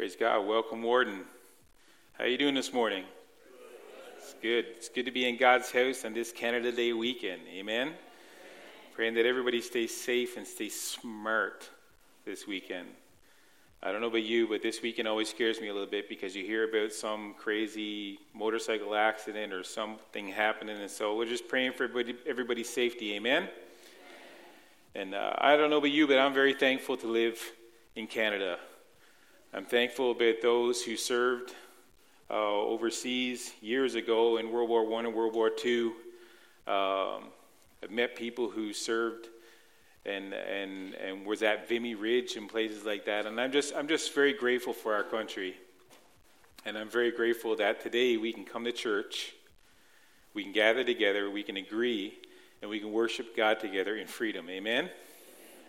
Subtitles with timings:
[0.00, 0.46] Praise God.
[0.46, 1.24] Welcome, Warden.
[2.14, 3.04] How are you doing this morning?
[4.16, 4.64] It's good.
[4.78, 7.42] It's good to be in God's house on this Canada Day weekend.
[7.52, 7.92] Amen.
[8.94, 11.68] Praying that everybody stays safe and stays smart
[12.24, 12.88] this weekend.
[13.82, 16.34] I don't know about you, but this weekend always scares me a little bit because
[16.34, 21.72] you hear about some crazy motorcycle accident or something happening, and so we're just praying
[21.72, 23.16] for everybody, everybody's safety.
[23.16, 23.50] Amen.
[24.94, 27.38] And uh, I don't know about you, but I'm very thankful to live
[27.96, 28.58] in Canada.
[29.52, 31.56] I'm thankful about those who served
[32.30, 35.86] uh, overseas years ago in World War I and World War II.
[36.68, 37.24] Um,
[37.82, 39.26] I've met people who served
[40.06, 43.26] and, and, and was at Vimy Ridge and places like that.
[43.26, 45.56] And I'm just, I'm just very grateful for our country.
[46.64, 49.34] And I'm very grateful that today we can come to church,
[50.32, 52.16] we can gather together, we can agree,
[52.62, 54.48] and we can worship God together in freedom.
[54.48, 54.90] Amen?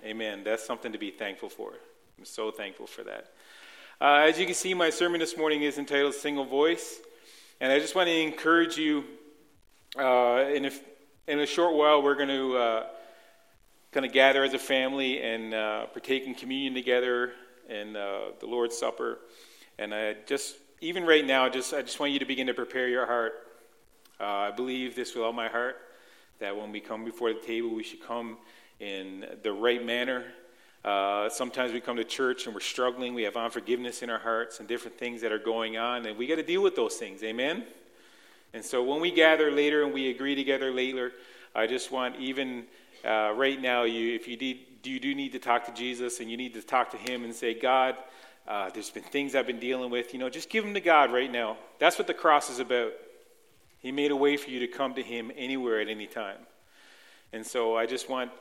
[0.06, 0.44] Amen.
[0.44, 1.74] That's something to be thankful for.
[2.20, 3.32] I'm so thankful for that.
[4.02, 7.02] Uh, as you can see, my sermon this morning is entitled Single Voice.
[7.60, 9.04] And I just want to encourage you
[9.96, 10.72] uh, in, a,
[11.28, 12.86] in a short while, we're going to uh,
[13.92, 17.34] kind of gather as a family and uh, partake in communion together
[17.70, 19.20] and uh, the Lord's Supper.
[19.78, 22.88] And I just, even right now, just I just want you to begin to prepare
[22.88, 23.34] your heart.
[24.20, 25.78] Uh, I believe this with all my heart
[26.40, 28.38] that when we come before the table, we should come
[28.80, 30.26] in the right manner.
[30.84, 33.14] Uh, sometimes we come to church and we're struggling.
[33.14, 36.26] We have unforgiveness in our hearts and different things that are going on, and we
[36.28, 37.24] got to deal with those things.
[37.24, 37.66] Amen?
[38.54, 41.14] And so when we gather later and we agree together later,
[41.56, 42.66] I just want even
[43.06, 46.30] uh, right now, you if you need, you do need to talk to Jesus and
[46.30, 47.96] you need to talk to Him and say, God,
[48.48, 50.14] uh, there's been things I've been dealing with.
[50.14, 51.58] You know, just give them to God right now.
[51.80, 52.94] That's what the cross is about.
[53.80, 56.38] He made a way for you to come to Him anywhere at any time.
[57.34, 58.32] And so I just want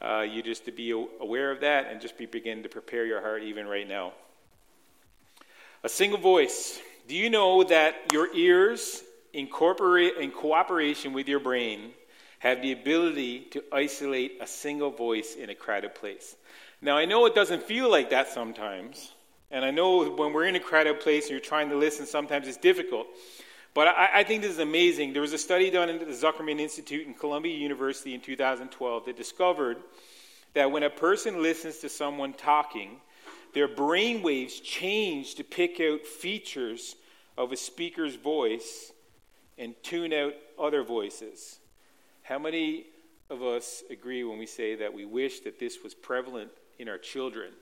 [0.00, 3.20] uh, you just to be aware of that and just be begin to prepare your
[3.20, 4.12] heart even right now.
[5.82, 6.80] A single voice.
[7.08, 11.92] Do you know that your ears, incorporate in cooperation with your brain,
[12.38, 16.36] have the ability to isolate a single voice in a crowded place?
[16.80, 19.12] Now, I know it doesn't feel like that sometimes.
[19.50, 22.46] And I know when we're in a crowded place and you're trying to listen, sometimes
[22.46, 23.08] it's difficult.
[23.72, 25.12] But I, I, think this is amazing.
[25.12, 29.16] There was a study done at the Zuckerman Institute in Columbia University in 2012 that
[29.16, 29.78] discovered
[30.54, 33.00] that when a person listens to someone talking,
[33.54, 36.96] their brain waves change to pick out features
[37.38, 38.92] of a speaker's voice
[39.56, 41.58] and tune out other voices.
[42.22, 42.86] How many
[43.28, 46.98] of us agree when we say that we wish that this was prevalent in our
[46.98, 47.52] children?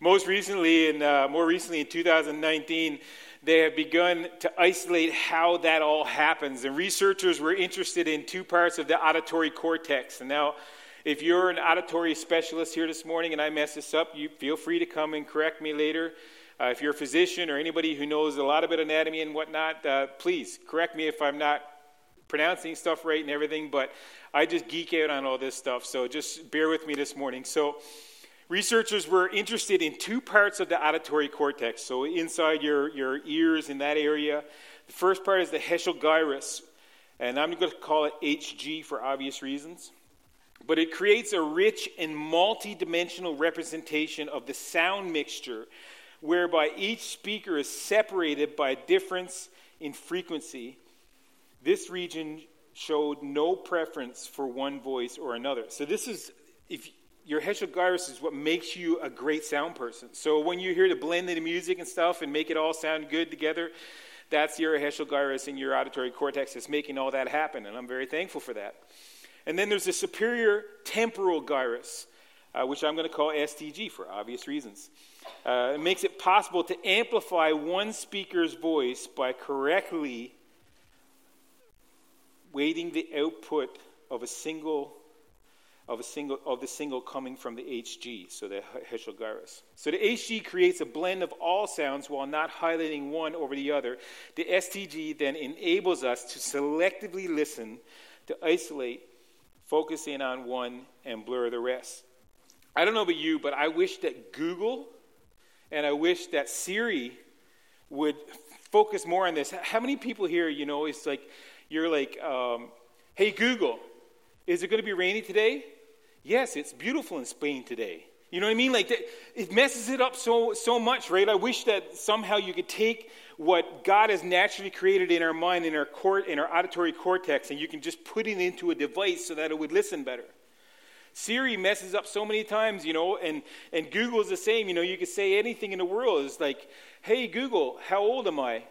[0.00, 2.98] Most recently, in, uh, more recently in 2019,
[3.42, 6.64] they have begun to isolate how that all happens.
[6.64, 10.20] And researchers were interested in two parts of the auditory cortex.
[10.20, 10.56] And now,
[11.06, 14.58] if you're an auditory specialist here this morning and I mess this up, you feel
[14.58, 16.12] free to come and correct me later.
[16.60, 19.86] Uh, if you're a physician or anybody who knows a lot about anatomy and whatnot,
[19.86, 21.62] uh, please correct me if I'm not
[22.28, 23.70] pronouncing stuff right and everything.
[23.70, 23.92] But
[24.34, 27.44] I just geek out on all this stuff, so just bear with me this morning.
[27.44, 27.76] So,
[28.48, 33.70] Researchers were interested in two parts of the auditory cortex, so inside your, your ears
[33.70, 34.44] in that area.
[34.86, 36.62] The first part is the Heschl gyrus,
[37.18, 39.90] and I'm going to call it HG for obvious reasons.
[40.64, 45.66] But it creates a rich and multi-dimensional representation of the sound mixture,
[46.20, 49.48] whereby each speaker is separated by a difference
[49.80, 50.78] in frequency.
[51.64, 52.42] This region
[52.74, 55.64] showed no preference for one voice or another.
[55.68, 56.30] So this is
[56.68, 56.88] if
[57.26, 60.08] your Heschl gyrus is what makes you a great sound person.
[60.12, 63.08] So when you hear the blend the music and stuff and make it all sound
[63.10, 63.70] good together,
[64.30, 67.88] that's your Heschl gyrus and your auditory cortex that's making all that happen, and I'm
[67.88, 68.76] very thankful for that.
[69.44, 72.06] And then there's the superior temporal gyrus,
[72.54, 74.88] uh, which I'm going to call STG for obvious reasons.
[75.44, 80.32] Uh, it makes it possible to amplify one speaker's voice by correctly
[82.52, 83.78] weighting the output
[84.12, 84.96] of a single
[85.88, 89.62] of, a single, of the single coming from the HG, so the Heschl gyrus.
[89.76, 93.70] So the HG creates a blend of all sounds while not highlighting one over the
[93.70, 93.98] other.
[94.34, 97.78] The STG then enables us to selectively listen,
[98.26, 99.02] to isolate,
[99.64, 102.02] focus in on one, and blur the rest.
[102.74, 104.88] I don't know about you, but I wish that Google
[105.70, 107.12] and I wish that Siri
[107.90, 108.16] would
[108.70, 109.52] focus more on this.
[109.62, 111.28] How many people here, you know, it's like,
[111.68, 112.68] you're like, um,
[113.14, 113.78] hey, Google,
[114.46, 115.64] is it going to be rainy today?
[116.26, 118.04] Yes, it's beautiful in Spain today.
[118.32, 118.72] You know what I mean?
[118.72, 118.90] Like,
[119.36, 121.28] it messes it up so, so much, right?
[121.28, 125.64] I wish that somehow you could take what God has naturally created in our mind,
[125.64, 128.74] in our, cort, in our auditory cortex, and you can just put it into a
[128.74, 130.24] device so that it would listen better.
[131.12, 133.42] Siri messes up so many times, you know, and,
[133.72, 134.66] and Google's the same.
[134.66, 136.26] You know, you can say anything in the world.
[136.26, 136.68] It's like,
[137.02, 138.64] hey, Google, how old am I?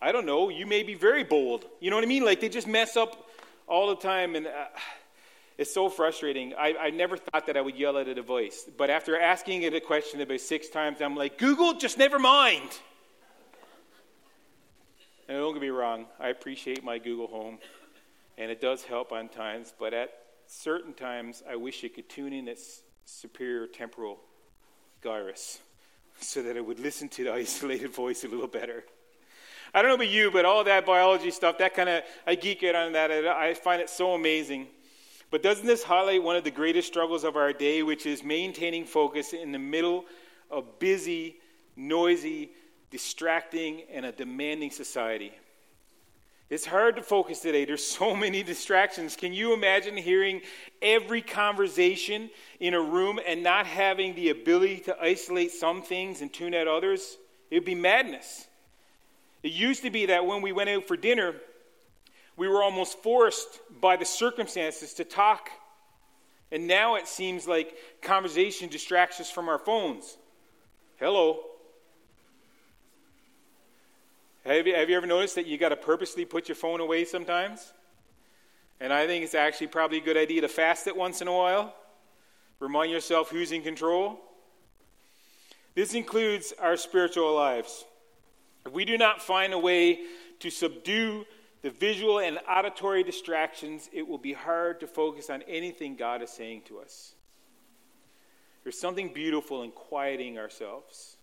[0.00, 0.48] I don't know.
[0.48, 1.66] You may be very bold.
[1.78, 2.24] You know what I mean?
[2.24, 3.28] Like they just mess up
[3.66, 4.34] all the time.
[4.34, 4.50] And uh,
[5.58, 6.54] it's so frustrating.
[6.54, 8.68] I, I never thought that I would yell at a device.
[8.76, 12.68] But after asking it a question about six times, I'm like, Google, just never mind.
[15.28, 17.58] And don't get me wrong, I appreciate my Google Home,
[18.38, 20.10] and it does help on times, but at
[20.46, 24.20] certain times, I wish it could tune in its superior temporal
[25.02, 25.58] gyrus
[26.20, 28.84] so that it would listen to the isolated voice a little better.
[29.74, 32.62] I don't know about you, but all that biology stuff, that kind of, I geek
[32.62, 33.10] out on that.
[33.10, 34.68] I find it so amazing.
[35.30, 38.84] But doesn't this highlight one of the greatest struggles of our day, which is maintaining
[38.84, 40.04] focus in the middle
[40.50, 41.36] of busy,
[41.74, 42.50] noisy,
[42.90, 45.32] distracting, and a demanding society?
[46.48, 47.64] It's hard to focus today.
[47.64, 49.16] There's so many distractions.
[49.16, 50.42] Can you imagine hearing
[50.80, 52.30] every conversation
[52.60, 56.68] in a room and not having the ability to isolate some things and tune out
[56.68, 57.18] others?
[57.50, 58.46] It would be madness.
[59.42, 61.34] It used to be that when we went out for dinner,
[62.36, 65.50] we were almost forced by the circumstances to talk.
[66.52, 70.16] And now it seems like conversation distracts us from our phones.
[70.96, 71.40] Hello.
[74.44, 77.04] Have you, have you ever noticed that you got to purposely put your phone away
[77.04, 77.72] sometimes?
[78.80, 81.32] And I think it's actually probably a good idea to fast it once in a
[81.32, 81.74] while.
[82.60, 84.20] Remind yourself who's in control.
[85.74, 87.84] This includes our spiritual lives.
[88.64, 90.00] If we do not find a way
[90.40, 91.26] to subdue
[91.66, 96.30] the visual and auditory distractions, it will be hard to focus on anything God is
[96.30, 97.16] saying to us.
[98.62, 101.16] There's something beautiful in quieting ourselves.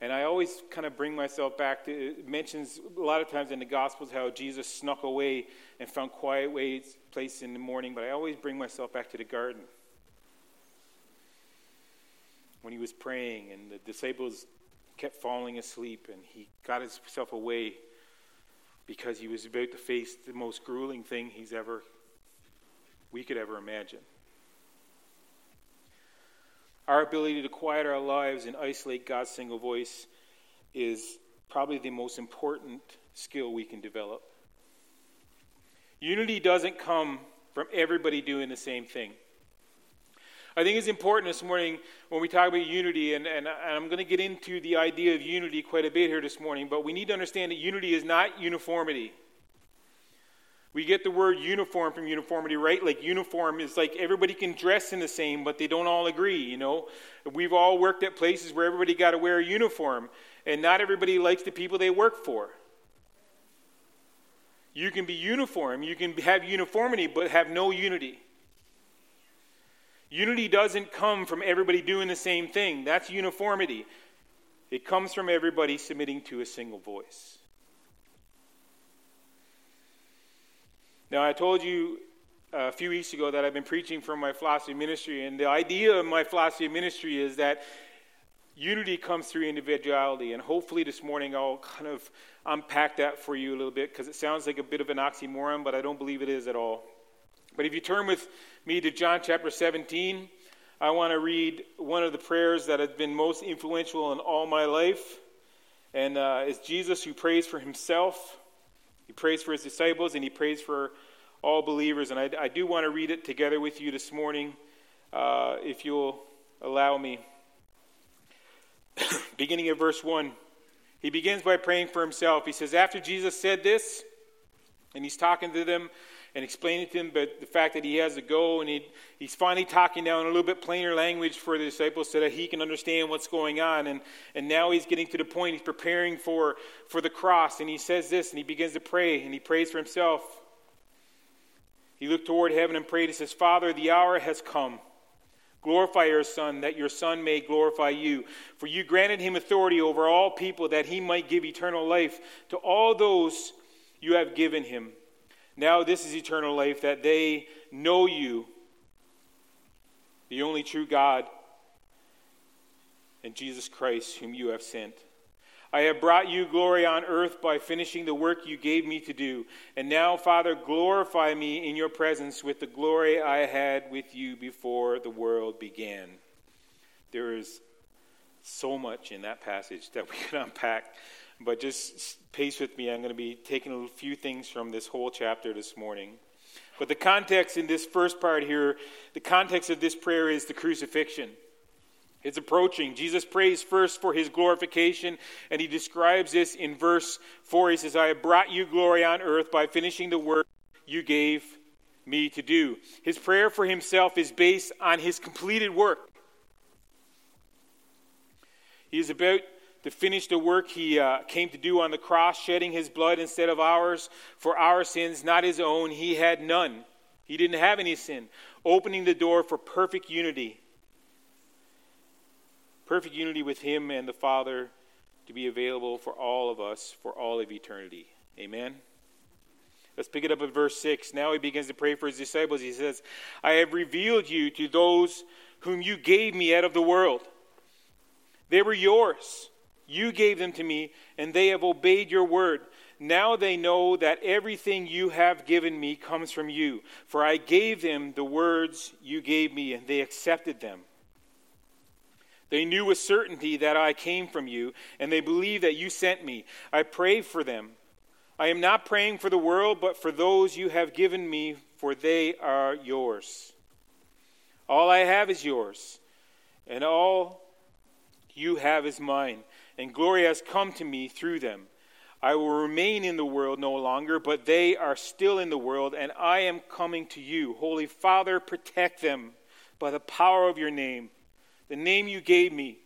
[0.00, 3.50] And I always kind of bring myself back to it mentions a lot of times
[3.50, 5.48] in the Gospels how Jesus snuck away
[5.78, 9.18] and found quiet ways, place in the morning, but I always bring myself back to
[9.18, 9.64] the garden.
[12.62, 14.46] When he was praying and the disciples
[14.96, 17.74] kept falling asleep and he got himself away
[18.86, 21.82] because he was about to face the most grueling thing he's ever
[23.12, 24.00] we could ever imagine.
[26.88, 30.06] Our ability to quiet our lives and isolate God's single voice
[30.74, 31.18] is
[31.48, 32.82] probably the most important
[33.14, 34.22] skill we can develop.
[36.00, 37.18] Unity doesn't come
[37.54, 39.12] from everybody doing the same thing.
[40.58, 43.98] I think it's important this morning when we talk about unity, and, and, I'm going
[43.98, 46.94] to get into the idea of unity quite a bit here this morning, but we
[46.94, 49.12] need to understand that unity is not uniformity.
[50.72, 52.82] We get the word uniform from uniformity, right?
[52.82, 56.42] Like uniform is like everybody can dress in the same, but they don't all agree,
[56.42, 56.88] you know?
[57.30, 60.08] We've all worked at places where everybody got to wear a uniform,
[60.46, 62.48] and not everybody likes the people they work for.
[64.72, 68.20] You can be uniform, you can have uniformity, but have no unity.
[70.16, 72.86] Unity doesn't come from everybody doing the same thing.
[72.86, 73.84] That's uniformity.
[74.70, 77.36] It comes from everybody submitting to a single voice.
[81.10, 81.98] Now, I told you
[82.54, 85.50] uh, a few weeks ago that I've been preaching from my philosophy ministry, and the
[85.50, 87.62] idea of my philosophy ministry is that
[88.54, 90.32] unity comes through individuality.
[90.32, 92.10] And hopefully, this morning I'll kind of
[92.46, 94.96] unpack that for you a little bit because it sounds like a bit of an
[94.96, 96.84] oxymoron, but I don't believe it is at all.
[97.54, 98.28] But if you turn with
[98.66, 100.28] me to John chapter 17,
[100.80, 104.46] I want to read one of the prayers that has been most influential in all
[104.46, 105.18] my life.
[105.94, 108.38] And uh, it's Jesus who prays for himself
[109.06, 110.92] he prays for his disciples and he prays for
[111.42, 112.10] all believers.
[112.10, 114.54] And I, I do want to read it together with you this morning,
[115.12, 116.22] uh, if you'll
[116.60, 117.20] allow me.
[119.36, 120.32] Beginning at verse 1,
[121.00, 122.44] he begins by praying for himself.
[122.46, 124.02] He says, After Jesus said this,
[124.96, 125.90] and he's talking to them
[126.34, 128.86] and explaining to them but the fact that he has to go, and he,
[129.18, 132.32] he's finally talking now in a little bit plainer language for the disciples so that
[132.32, 133.86] he can understand what's going on.
[133.86, 134.00] And,
[134.34, 136.56] and now he's getting to the point, he's preparing for,
[136.88, 139.70] for the cross, and he says this, and he begins to pray, and he prays
[139.70, 140.22] for himself.
[141.96, 143.08] He looked toward heaven and prayed.
[143.08, 144.78] He says, Father, the hour has come.
[145.62, 148.24] Glorify your Son, that your Son may glorify you.
[148.58, 152.56] For you granted him authority over all people, that he might give eternal life to
[152.56, 153.52] all those
[154.06, 154.90] you have given him.
[155.56, 158.46] Now, this is eternal life, that they know you,
[160.28, 161.24] the only true God,
[163.24, 164.94] and Jesus Christ, whom you have sent.
[165.72, 169.12] I have brought you glory on earth by finishing the work you gave me to
[169.12, 169.44] do.
[169.76, 174.36] And now, Father, glorify me in your presence with the glory I had with you
[174.36, 176.10] before the world began.
[177.10, 177.60] There is
[178.44, 180.94] so much in that passage that we can unpack.
[181.40, 182.90] But just pace with me.
[182.90, 186.14] I'm going to be taking a few things from this whole chapter this morning.
[186.78, 188.76] But the context in this first part here,
[189.14, 191.30] the context of this prayer is the crucifixion.
[192.22, 192.94] It's approaching.
[192.94, 195.16] Jesus prays first for his glorification,
[195.50, 197.70] and he describes this in verse 4.
[197.70, 200.46] He says, I have brought you glory on earth by finishing the work
[200.86, 201.44] you gave
[202.04, 202.78] me to do.
[203.02, 206.10] His prayer for himself is based on his completed work.
[208.90, 209.40] He is about
[209.86, 213.20] to finish the work he uh, came to do on the cross, shedding his blood
[213.20, 215.92] instead of ours for our sins, not his own.
[215.92, 216.84] He had none.
[217.24, 218.26] He didn't have any sin,
[218.64, 220.58] opening the door for perfect unity.
[222.84, 224.70] Perfect unity with him and the Father
[225.28, 228.06] to be available for all of us for all of eternity.
[228.40, 228.74] Amen.
[229.96, 231.14] Let's pick it up at verse 6.
[231.14, 232.60] Now he begins to pray for his disciples.
[232.60, 233.04] He says,
[233.40, 235.22] I have revealed you to those
[235.60, 237.20] whom you gave me out of the world.
[238.48, 239.48] They were yours.
[239.86, 242.62] You gave them to me, and they have obeyed your word.
[242.98, 246.82] Now they know that everything you have given me comes from you.
[247.06, 250.80] For I gave them the words you gave me, and they accepted them.
[252.48, 256.24] They knew with certainty that I came from you, and they believe that you sent
[256.24, 256.44] me.
[256.72, 257.70] I pray for them.
[258.38, 261.94] I am not praying for the world, but for those you have given me, for
[261.94, 263.52] they are yours.
[264.68, 266.00] All I have is yours,
[266.66, 267.42] and all
[268.34, 269.42] you have is mine
[269.78, 271.62] and glory has come to me through them.
[272.22, 275.94] I will remain in the world no longer, but they are still in the world,
[275.94, 277.54] and I am coming to you.
[277.54, 279.32] Holy Father, protect them
[279.78, 281.10] by the power of your name,
[281.68, 282.78] the name you gave me,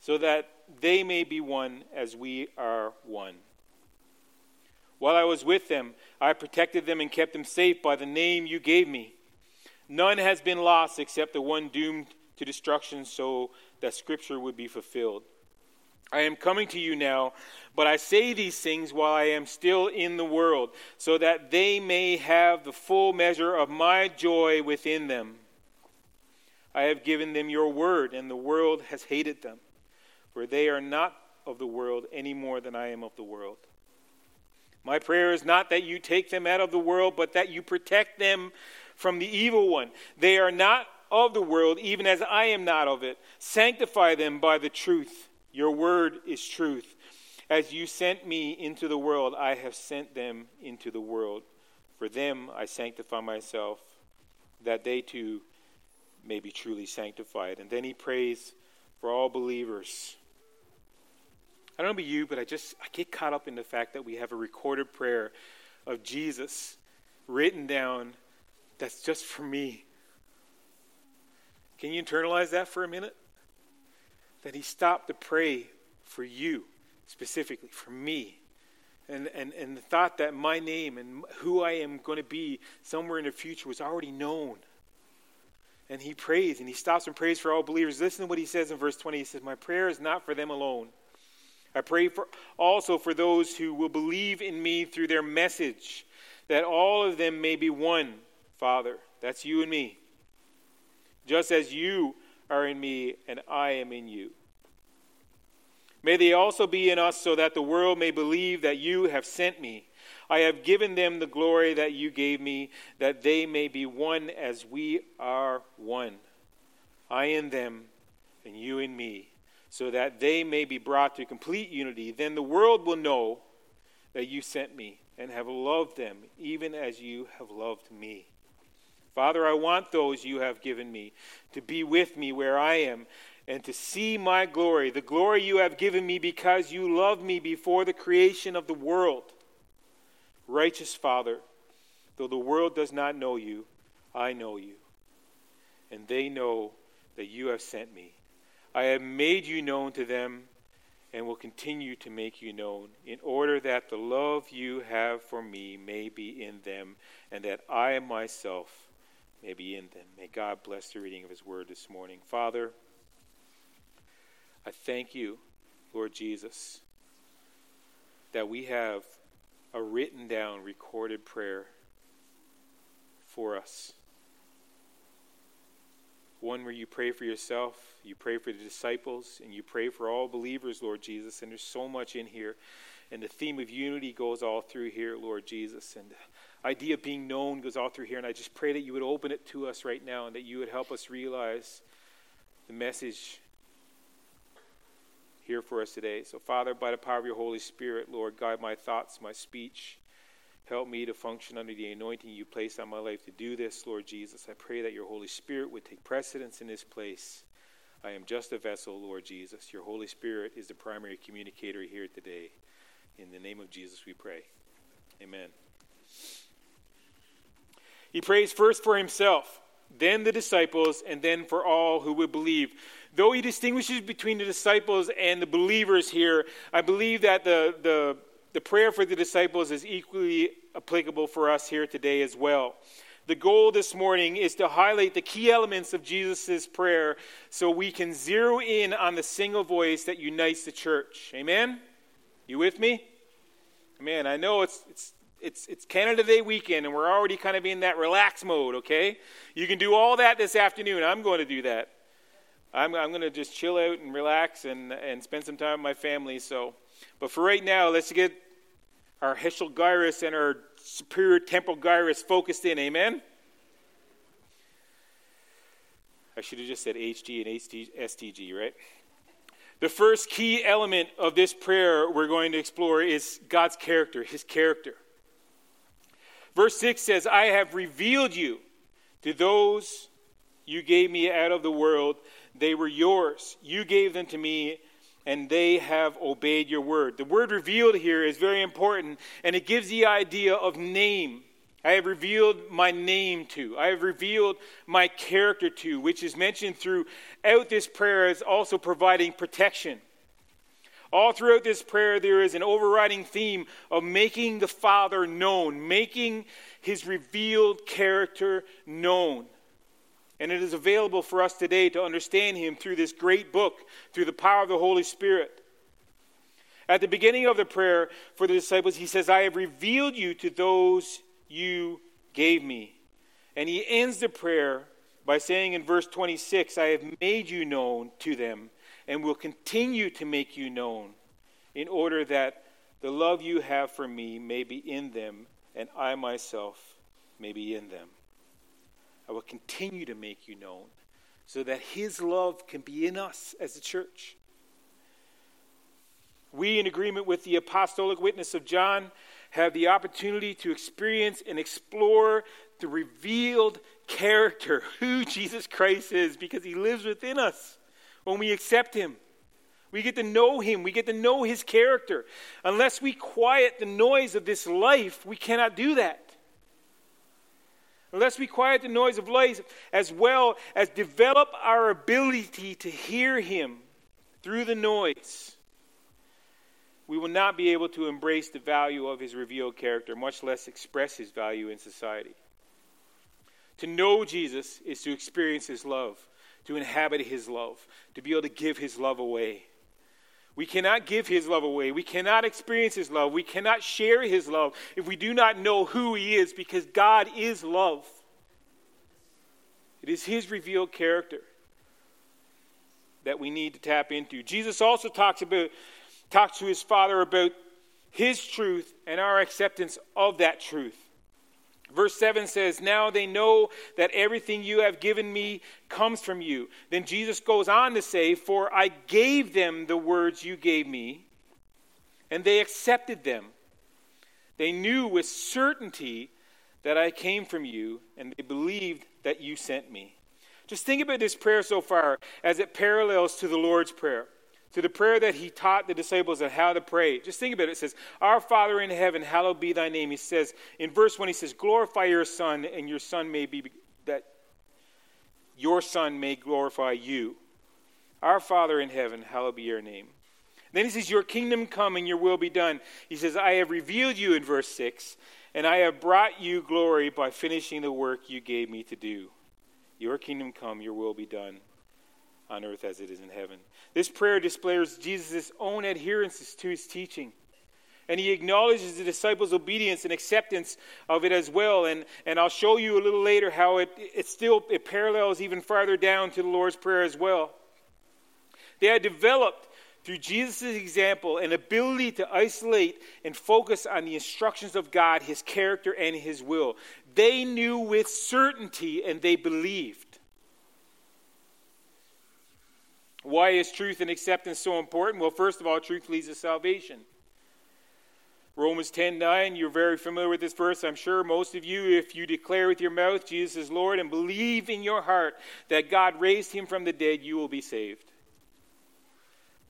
[0.00, 0.48] so that
[0.80, 3.34] they may be one as we are one.
[4.98, 8.46] While I was with them, I protected them and kept them safe by the name
[8.46, 9.14] you gave me.
[9.88, 13.50] None has been lost except the one doomed to destruction, so
[13.80, 15.22] that Scripture would be fulfilled.
[16.12, 17.32] I am coming to you now,
[17.74, 21.80] but I say these things while I am still in the world, so that they
[21.80, 25.36] may have the full measure of my joy within them.
[26.74, 29.58] I have given them your word, and the world has hated them,
[30.32, 33.58] for they are not of the world any more than I am of the world.
[34.84, 37.60] My prayer is not that you take them out of the world, but that you
[37.60, 38.52] protect them
[38.94, 39.90] from the evil one.
[40.16, 43.18] They are not of the world, even as I am not of it.
[43.38, 45.25] Sanctify them by the truth.
[45.56, 46.94] Your word is truth.
[47.48, 51.44] As you sent me into the world, I have sent them into the world.
[51.98, 53.80] For them I sanctify myself,
[54.66, 55.40] that they too
[56.22, 57.58] may be truly sanctified.
[57.58, 58.52] And then he prays
[59.00, 60.16] for all believers.
[61.78, 63.94] I don't know about you, but I just I get caught up in the fact
[63.94, 65.32] that we have a recorded prayer
[65.86, 66.76] of Jesus
[67.26, 68.12] written down
[68.76, 69.86] that's just for me.
[71.78, 73.16] Can you internalize that for a minute?
[74.46, 75.66] That he stopped to pray
[76.04, 76.62] for you,
[77.08, 78.38] specifically, for me.
[79.08, 82.60] And, and, and the thought that my name and who I am going to be
[82.84, 84.58] somewhere in the future was already known.
[85.90, 88.00] And he prays and he stops and prays for all believers.
[88.00, 89.18] Listen to what he says in verse 20.
[89.18, 90.90] He says, My prayer is not for them alone.
[91.74, 96.06] I pray for also for those who will believe in me through their message,
[96.46, 98.14] that all of them may be one,
[98.58, 98.98] Father.
[99.20, 99.98] That's you and me.
[101.26, 102.14] Just as you
[102.50, 104.30] are in me, and I am in you.
[106.02, 109.24] May they also be in us, so that the world may believe that you have
[109.24, 109.88] sent me.
[110.30, 114.30] I have given them the glory that you gave me, that they may be one
[114.30, 116.16] as we are one.
[117.10, 117.84] I in them,
[118.44, 119.30] and you in me,
[119.68, 122.12] so that they may be brought to complete unity.
[122.12, 123.40] Then the world will know
[124.12, 128.26] that you sent me and have loved them, even as you have loved me.
[129.16, 131.14] Father, I want those you have given me
[131.52, 133.06] to be with me where I am
[133.48, 137.40] and to see my glory, the glory you have given me because you loved me
[137.40, 139.32] before the creation of the world.
[140.46, 141.38] Righteous Father,
[142.18, 143.64] though the world does not know you,
[144.14, 144.74] I know you,
[145.90, 146.72] and they know
[147.16, 148.12] that you have sent me.
[148.74, 150.42] I have made you known to them
[151.14, 155.40] and will continue to make you known, in order that the love you have for
[155.40, 156.96] me may be in them,
[157.32, 158.85] and that I myself
[159.46, 160.02] may be in them.
[160.18, 162.18] May God bless the reading of His word this morning.
[162.26, 162.72] Father,
[164.66, 165.38] I thank you,
[165.94, 166.80] Lord Jesus,
[168.32, 169.04] that we have
[169.72, 171.66] a written down, recorded prayer
[173.24, 173.92] for us.
[176.40, 180.10] One where you pray for yourself, you pray for the disciples, and you pray for
[180.10, 181.42] all believers, Lord Jesus.
[181.42, 182.56] And there's so much in here.
[183.12, 185.94] And the theme of unity goes all through here, Lord Jesus.
[185.94, 186.06] And
[186.66, 188.18] idea of being known goes all through here.
[188.18, 190.42] And I just pray that you would open it to us right now and that
[190.42, 191.82] you would help us realize
[192.66, 193.40] the message
[195.44, 196.24] here for us today.
[196.24, 199.98] So, Father, by the power of your Holy Spirit, Lord, guide my thoughts, my speech,
[200.66, 203.86] Help me to function under the anointing you place on my life to do this,
[203.86, 204.46] Lord Jesus.
[204.50, 207.44] I pray that your Holy Spirit would take precedence in this place.
[208.02, 209.72] I am just a vessel, Lord Jesus.
[209.72, 212.50] Your Holy Spirit is the primary communicator here today.
[213.16, 214.42] In the name of Jesus, we pray.
[215.22, 215.50] Amen.
[218.16, 219.60] He prays first for himself,
[219.98, 222.70] then the disciples, and then for all who would believe.
[223.14, 228.16] Though he distinguishes between the disciples and the believers here, I believe that the, the,
[228.54, 232.76] the prayer for the disciples is equally applicable for us here today as well.
[233.26, 237.16] The goal this morning is to highlight the key elements of Jesus' prayer
[237.50, 241.32] so we can zero in on the single voice that unites the church.
[241.34, 241.80] Amen?
[242.46, 243.04] You with me?
[244.00, 247.64] Man, I know it's, it's it's, it's Canada Day weekend, and we're already kind of
[247.66, 249.18] in that relax mode, okay?
[249.54, 251.02] You can do all that this afternoon.
[251.02, 251.90] I'm going to do that.
[252.74, 255.82] I'm, I'm going to just chill out and relax and, and spend some time with
[255.82, 256.38] my family.
[256.38, 256.74] So,
[257.20, 258.32] But for right now, let's get
[259.22, 262.78] our Heschl gyrus and our superior temporal gyrus focused in.
[262.78, 263.22] Amen?
[266.36, 268.74] I should have just said HG and STG, right?
[269.80, 274.44] The first key element of this prayer we're going to explore is God's character, His
[274.44, 274.94] character.
[276.56, 278.58] Verse 6 says, I have revealed you
[279.20, 280.08] to those
[280.64, 282.16] you gave me out of the world.
[282.58, 283.58] They were yours.
[283.62, 284.78] You gave them to me,
[285.26, 287.18] and they have obeyed your word.
[287.18, 291.42] The word revealed here is very important, and it gives the idea of name.
[291.84, 293.78] I have revealed my name to.
[293.78, 299.32] I have revealed my character to, which is mentioned throughout this prayer as also providing
[299.32, 300.00] protection.
[301.16, 306.44] All throughout this prayer, there is an overriding theme of making the Father known, making
[306.82, 309.46] his revealed character known.
[310.38, 313.78] And it is available for us today to understand him through this great book,
[314.12, 315.62] through the power of the Holy Spirit.
[316.86, 320.34] At the beginning of the prayer for the disciples, he says, I have revealed you
[320.34, 321.98] to those you
[322.34, 322.94] gave me.
[323.56, 324.82] And he ends the prayer
[325.24, 328.68] by saying in verse 26, I have made you known to them
[329.08, 331.10] and will continue to make you known
[331.74, 332.64] in order that
[333.00, 336.78] the love you have for me may be in them and I myself
[337.38, 338.08] may be in them.
[339.28, 340.84] I will continue to make you known
[341.46, 344.36] so that his love can be in us as a church.
[346.52, 349.10] We, in agreement with the apostolic witness of John,
[349.50, 352.44] have the opportunity to experience and explore
[352.80, 357.75] the revealed character, who Jesus Christ is, because he lives within us
[358.26, 359.16] when we accept Him.
[359.92, 362.26] We get to know Him, we get to know His character.
[362.64, 366.22] Unless we quiet the noise of this life, we cannot do that.
[368.12, 369.60] Unless we quiet the noise of life
[369.92, 373.78] as well as develop our ability to hear Him
[374.42, 375.56] through the noise,
[377.06, 380.66] we will not be able to embrace the value of His revealed character, much less
[380.66, 382.34] express His value in society.
[383.78, 386.18] To know Jesus is to experience His love
[386.66, 389.62] to inhabit his love, to be able to give his love away.
[390.54, 391.92] We cannot give his love away.
[391.92, 393.32] We cannot experience his love.
[393.32, 397.28] We cannot share his love if we do not know who he is because God
[397.36, 398.06] is love.
[400.02, 401.40] It is his revealed character
[403.24, 404.42] that we need to tap into.
[404.42, 405.68] Jesus also talks about
[406.30, 407.50] talks to his father about
[408.10, 410.96] his truth and our acceptance of that truth.
[411.94, 416.68] Verse 7 says, Now they know that everything you have given me comes from you.
[416.90, 421.26] Then Jesus goes on to say, For I gave them the words you gave me,
[422.30, 423.46] and they accepted them.
[424.58, 426.30] They knew with certainty
[426.82, 430.14] that I came from you, and they believed that you sent me.
[430.66, 434.26] Just think about this prayer so far as it parallels to the Lord's Prayer
[434.76, 437.18] to the prayer that he taught the disciples on how to pray.
[437.18, 437.72] Just think about it.
[437.72, 440.10] It says, Our Father in heaven, hallowed be thy name.
[440.10, 443.72] He says, in verse 1, he says, Glorify your Son, and your Son may be,
[444.04, 444.24] that
[445.56, 447.36] your Son may glorify you.
[448.22, 450.08] Our Father in heaven, hallowed be your name.
[450.74, 452.80] Then he says, Your kingdom come and your will be done.
[453.08, 455.16] He says, I have revealed you in verse 6,
[455.54, 459.30] and I have brought you glory by finishing the work you gave me to do.
[459.98, 461.60] Your kingdom come, your will be done
[462.48, 463.58] on earth as it is in heaven.
[463.94, 467.32] This prayer displays Jesus' own adherence to his teaching.
[468.08, 470.76] And he acknowledges the disciples' obedience and acceptance
[471.08, 471.86] of it as well.
[471.86, 475.60] And, and I'll show you a little later how it, it still it parallels even
[475.60, 477.50] farther down to the Lord's Prayer as well.
[478.80, 479.68] They had developed
[480.04, 485.42] through Jesus' example an ability to isolate and focus on the instructions of God, his
[485.42, 486.76] character, and his will.
[487.16, 490.05] They knew with certainty and they believed.
[493.26, 495.20] Why is truth and acceptance so important?
[495.20, 497.00] Well, first of all, truth leads to salvation.
[498.54, 501.98] Romans 10 9, you're very familiar with this verse, I'm sure most of you.
[501.98, 505.34] If you declare with your mouth Jesus is Lord and believe in your heart
[505.70, 508.04] that God raised him from the dead, you will be saved.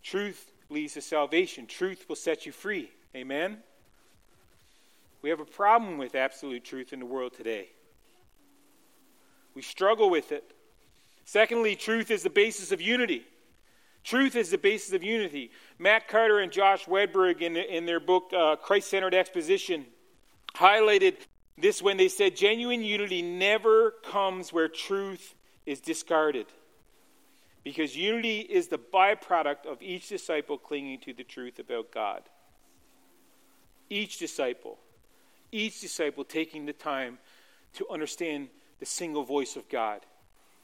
[0.02, 2.90] Truth leads to salvation, truth will set you free.
[3.14, 3.56] Amen?
[5.22, 7.70] We have a problem with absolute truth in the world today.
[9.54, 10.44] We struggle with it.
[11.24, 13.24] Secondly, truth is the basis of unity.
[14.06, 15.50] Truth is the basis of unity.
[15.80, 19.84] Matt Carter and Josh Wredberg, in, in their book uh, Christ Centered Exposition,
[20.54, 21.16] highlighted
[21.58, 25.34] this when they said genuine unity never comes where truth
[25.66, 26.46] is discarded.
[27.64, 32.22] Because unity is the byproduct of each disciple clinging to the truth about God.
[33.90, 34.78] Each disciple.
[35.50, 37.18] Each disciple taking the time
[37.74, 40.02] to understand the single voice of God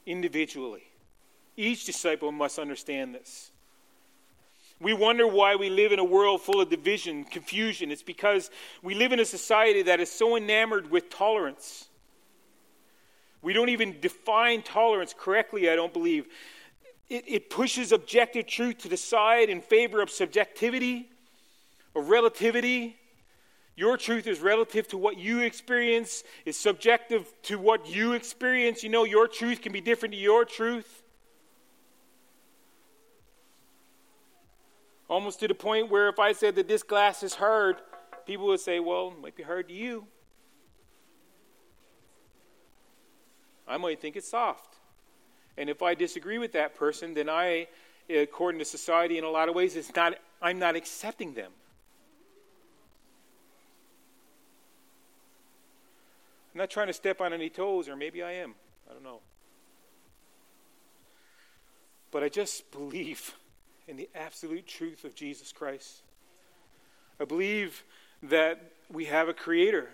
[0.05, 0.83] individually.
[1.55, 3.51] Each disciple must understand this.
[4.79, 7.91] We wonder why we live in a world full of division, confusion.
[7.91, 8.49] It's because
[8.81, 11.87] we live in a society that is so enamored with tolerance.
[13.41, 16.25] We don't even define tolerance correctly, I don't believe.
[17.09, 21.09] It, it pushes objective truth to the side in favor of subjectivity,
[21.95, 22.97] of relativity.
[23.75, 28.83] Your truth is relative to what you experience, is subjective to what you experience.
[28.83, 31.02] You know, your truth can be different to your truth.
[35.09, 37.77] Almost to the point where if I said that this glass is hard,
[38.25, 40.07] people would say, well, it might be hard to you.
[43.67, 44.75] I might think it's soft.
[45.57, 47.67] And if I disagree with that person, then I,
[48.09, 51.51] according to society in a lot of ways, it's not, I'm not accepting them.
[56.53, 58.55] I'm not trying to step on any toes, or maybe I am.
[58.89, 59.21] I don't know.
[62.11, 63.33] But I just believe
[63.87, 66.01] in the absolute truth of Jesus Christ.
[67.19, 67.83] I believe
[68.23, 69.89] that we have a creator.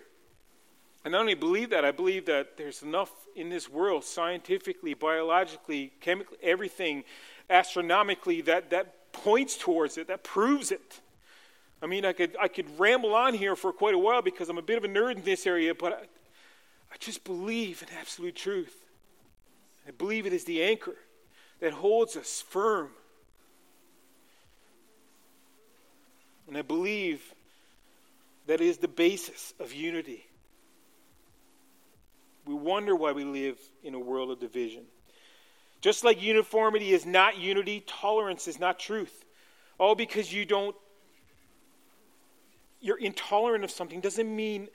[1.05, 5.93] I not only believe that, I believe that there's enough in this world, scientifically, biologically,
[6.01, 7.03] chemically, everything,
[7.49, 10.99] astronomically, that, that points towards it, that proves it.
[11.81, 14.57] I mean, I could, I could ramble on here for quite a while because I'm
[14.57, 16.01] a bit of a nerd in this area, but I,
[16.93, 18.75] I just believe in absolute truth.
[19.87, 20.97] I believe it is the anchor
[21.61, 22.89] that holds us firm
[26.49, 27.21] And I believe
[28.47, 30.25] that is the basis of unity.
[32.45, 34.85] We wonder why we live in a world of division.
[35.79, 39.25] Just like uniformity is not unity, tolerance is not truth.
[39.77, 40.75] All because you don't,
[42.81, 44.69] you're intolerant of something doesn't mean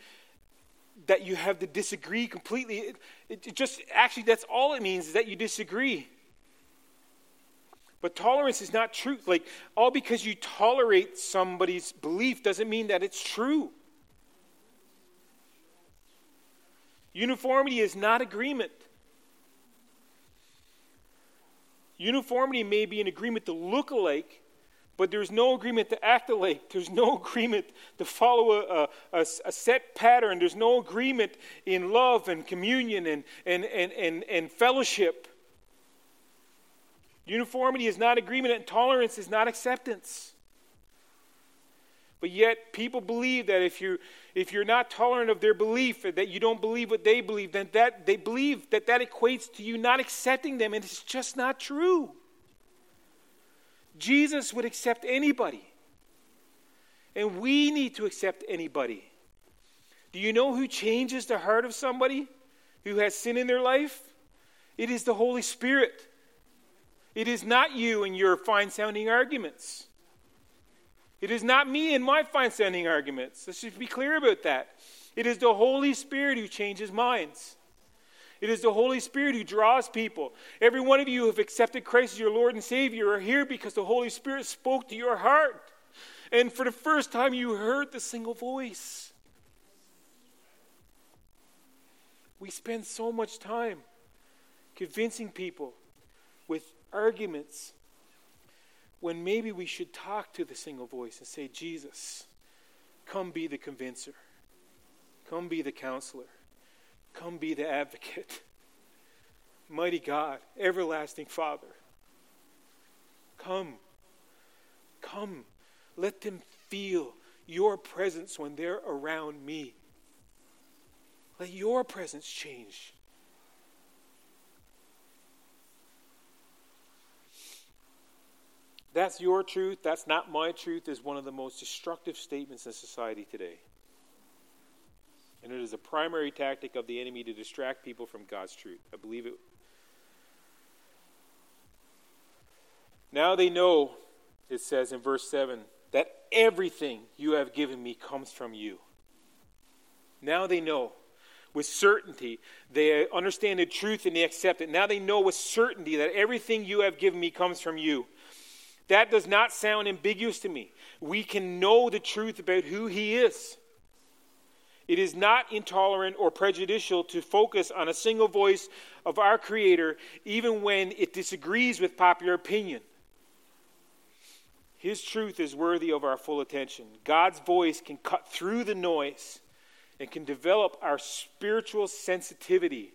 [1.09, 2.79] that you have to disagree completely.
[2.79, 2.97] It,
[3.29, 6.09] it just, actually, that's all it means is that you disagree.
[8.05, 9.27] But tolerance is not truth.
[9.27, 13.71] Like, all because you tolerate somebody's belief doesn't mean that it's true.
[17.15, 18.73] Uniformity is not agreement.
[21.97, 24.43] Uniformity may be an agreement to look alike,
[24.99, 26.61] but there's no agreement to act alike.
[26.71, 27.65] There's no agreement
[27.97, 30.41] to follow a, a, a, set pattern.
[30.41, 35.27] There's no agreement in love and communion and, and, and, and, and fellowship.
[37.27, 40.33] Uniformity is not agreement, and tolerance is not acceptance.
[42.21, 43.99] But yet, people believe that if you're,
[44.35, 47.69] if you're not tolerant of their belief, that you don't believe what they believe, then
[47.73, 51.61] that, they believe that that equates to you not accepting them, and it's just not
[51.61, 52.13] true.
[53.99, 55.67] Jesus would accept anybody.
[57.17, 59.05] And we need to accept anybody.
[60.13, 62.29] Do you know who changes the heart of somebody
[62.85, 64.01] who has sin in their life?
[64.77, 66.09] It is the Holy Spirit.
[67.15, 69.87] It is not you and your fine sounding arguments.
[71.21, 73.45] It is not me and my fine sounding arguments.
[73.47, 74.69] Let's just be clear about that.
[75.17, 77.57] It is the Holy Spirit who changes minds.
[78.41, 80.35] It is the Holy Spirit who draws people.
[80.61, 83.47] Every one of you who have accepted Christ as your Lord and Savior are here
[83.47, 85.71] because the Holy Spirit spoke to your heart.
[86.33, 89.13] And for the first time, you heard the single voice.
[92.41, 93.79] We spend so much time
[94.75, 95.73] convincing people
[96.49, 97.73] with arguments
[99.01, 102.25] when maybe we should talk to the single voice and say, Jesus,
[103.05, 104.15] come be the convincer,
[105.29, 106.25] come be the counselor,
[107.13, 108.43] come be the advocate.
[109.69, 111.67] Mighty God, everlasting Father,
[113.37, 113.75] come,
[115.03, 115.45] come,
[115.97, 117.13] let them feel
[117.47, 119.75] your presence when they're around me.
[121.39, 122.94] Let your presence change
[128.95, 132.73] That's your truth, that's not my truth, is one of the most destructive statements in
[132.73, 133.59] society today.
[135.43, 138.81] And it is a primary tactic of the enemy to distract people from God's truth.
[138.93, 139.35] I believe it.
[143.13, 143.91] Now they know,
[144.49, 148.79] it says in verse 7, that everything you have given me comes from you.
[150.23, 150.93] Now they know
[151.53, 152.41] with certainty.
[152.73, 154.69] They understand the truth and they accept it.
[154.69, 158.07] Now they know with certainty that everything you have given me comes from you.
[158.89, 160.73] That does not sound ambiguous to me.
[161.01, 163.57] We can know the truth about who He is.
[164.87, 168.69] It is not intolerant or prejudicial to focus on a single voice
[169.07, 172.83] of our Creator, even when it disagrees with popular opinion.
[174.77, 176.85] His truth is worthy of our full attention.
[177.05, 179.41] God's voice can cut through the noise
[179.99, 182.93] and can develop our spiritual sensitivity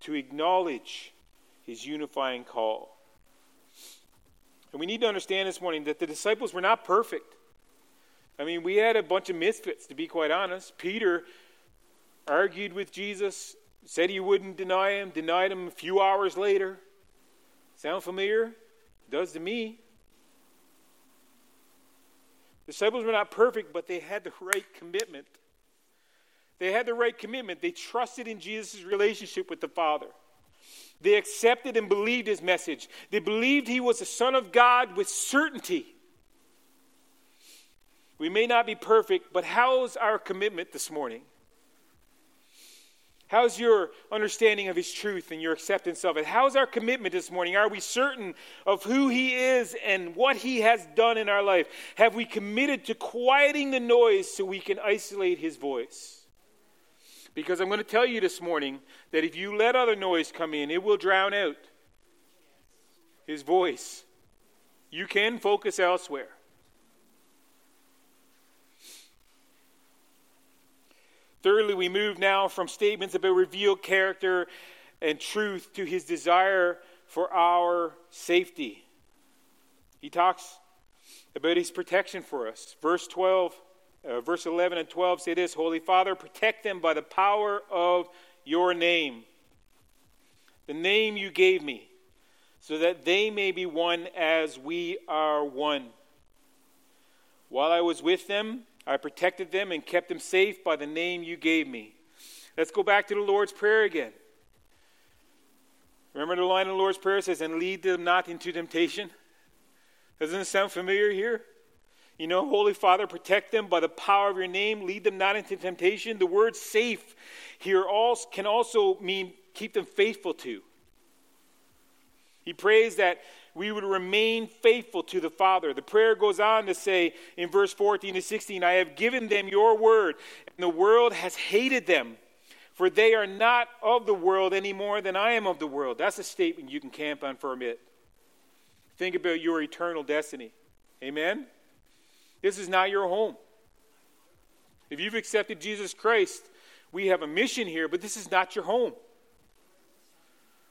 [0.00, 1.14] to acknowledge
[1.62, 2.93] His unifying call.
[4.74, 7.36] And we need to understand this morning that the disciples were not perfect.
[8.40, 10.76] I mean, we had a bunch of misfits, to be quite honest.
[10.78, 11.22] Peter
[12.26, 16.80] argued with Jesus, said he wouldn't deny him, denied him a few hours later.
[17.76, 18.46] Sound familiar?
[18.46, 19.78] It does to me.
[22.66, 25.26] The disciples were not perfect, but they had the right commitment.
[26.58, 27.62] They had the right commitment.
[27.62, 30.08] They trusted in Jesus' relationship with the Father.
[31.00, 32.88] They accepted and believed his message.
[33.10, 35.86] They believed he was the Son of God with certainty.
[38.18, 41.22] We may not be perfect, but how's our commitment this morning?
[43.26, 46.24] How's your understanding of His truth and your acceptance of it?
[46.24, 47.56] How's our commitment this morning?
[47.56, 48.34] Are we certain
[48.66, 51.66] of who He is and what He has done in our life?
[51.96, 56.23] Have we committed to quieting the noise so we can isolate His voice?
[57.34, 58.78] Because I'm going to tell you this morning
[59.10, 61.56] that if you let other noise come in, it will drown out
[63.26, 64.04] his voice.
[64.90, 66.28] You can focus elsewhere.
[71.42, 74.46] Thirdly, we move now from statements about revealed character
[75.02, 78.84] and truth to his desire for our safety.
[80.00, 80.58] He talks
[81.36, 82.76] about his protection for us.
[82.80, 83.54] Verse 12
[84.08, 88.08] uh, verse 11 and 12 say this Holy Father, protect them by the power of
[88.44, 89.24] your name,
[90.66, 91.88] the name you gave me,
[92.60, 95.86] so that they may be one as we are one.
[97.48, 101.22] While I was with them, I protected them and kept them safe by the name
[101.22, 101.94] you gave me.
[102.56, 104.12] Let's go back to the Lord's Prayer again.
[106.12, 109.10] Remember the line in the Lord's Prayer says, and lead them not into temptation?
[110.20, 111.42] Doesn't it sound familiar here?
[112.18, 114.86] You know, Holy Father, protect them by the power of your name.
[114.86, 116.18] Lead them not into temptation.
[116.18, 117.16] The word safe
[117.58, 117.84] here
[118.30, 120.62] can also mean keep them faithful to.
[122.42, 123.18] He prays that
[123.54, 125.72] we would remain faithful to the Father.
[125.72, 129.48] The prayer goes on to say in verse 14 to 16, I have given them
[129.48, 132.16] your word, and the world has hated them,
[132.74, 135.98] for they are not of the world any more than I am of the world.
[135.98, 137.80] That's a statement you can camp on for a minute.
[138.98, 140.52] Think about your eternal destiny.
[141.02, 141.46] Amen?
[142.44, 143.36] This is not your home.
[144.90, 146.42] If you've accepted Jesus Christ,
[146.92, 148.92] we have a mission here, but this is not your home.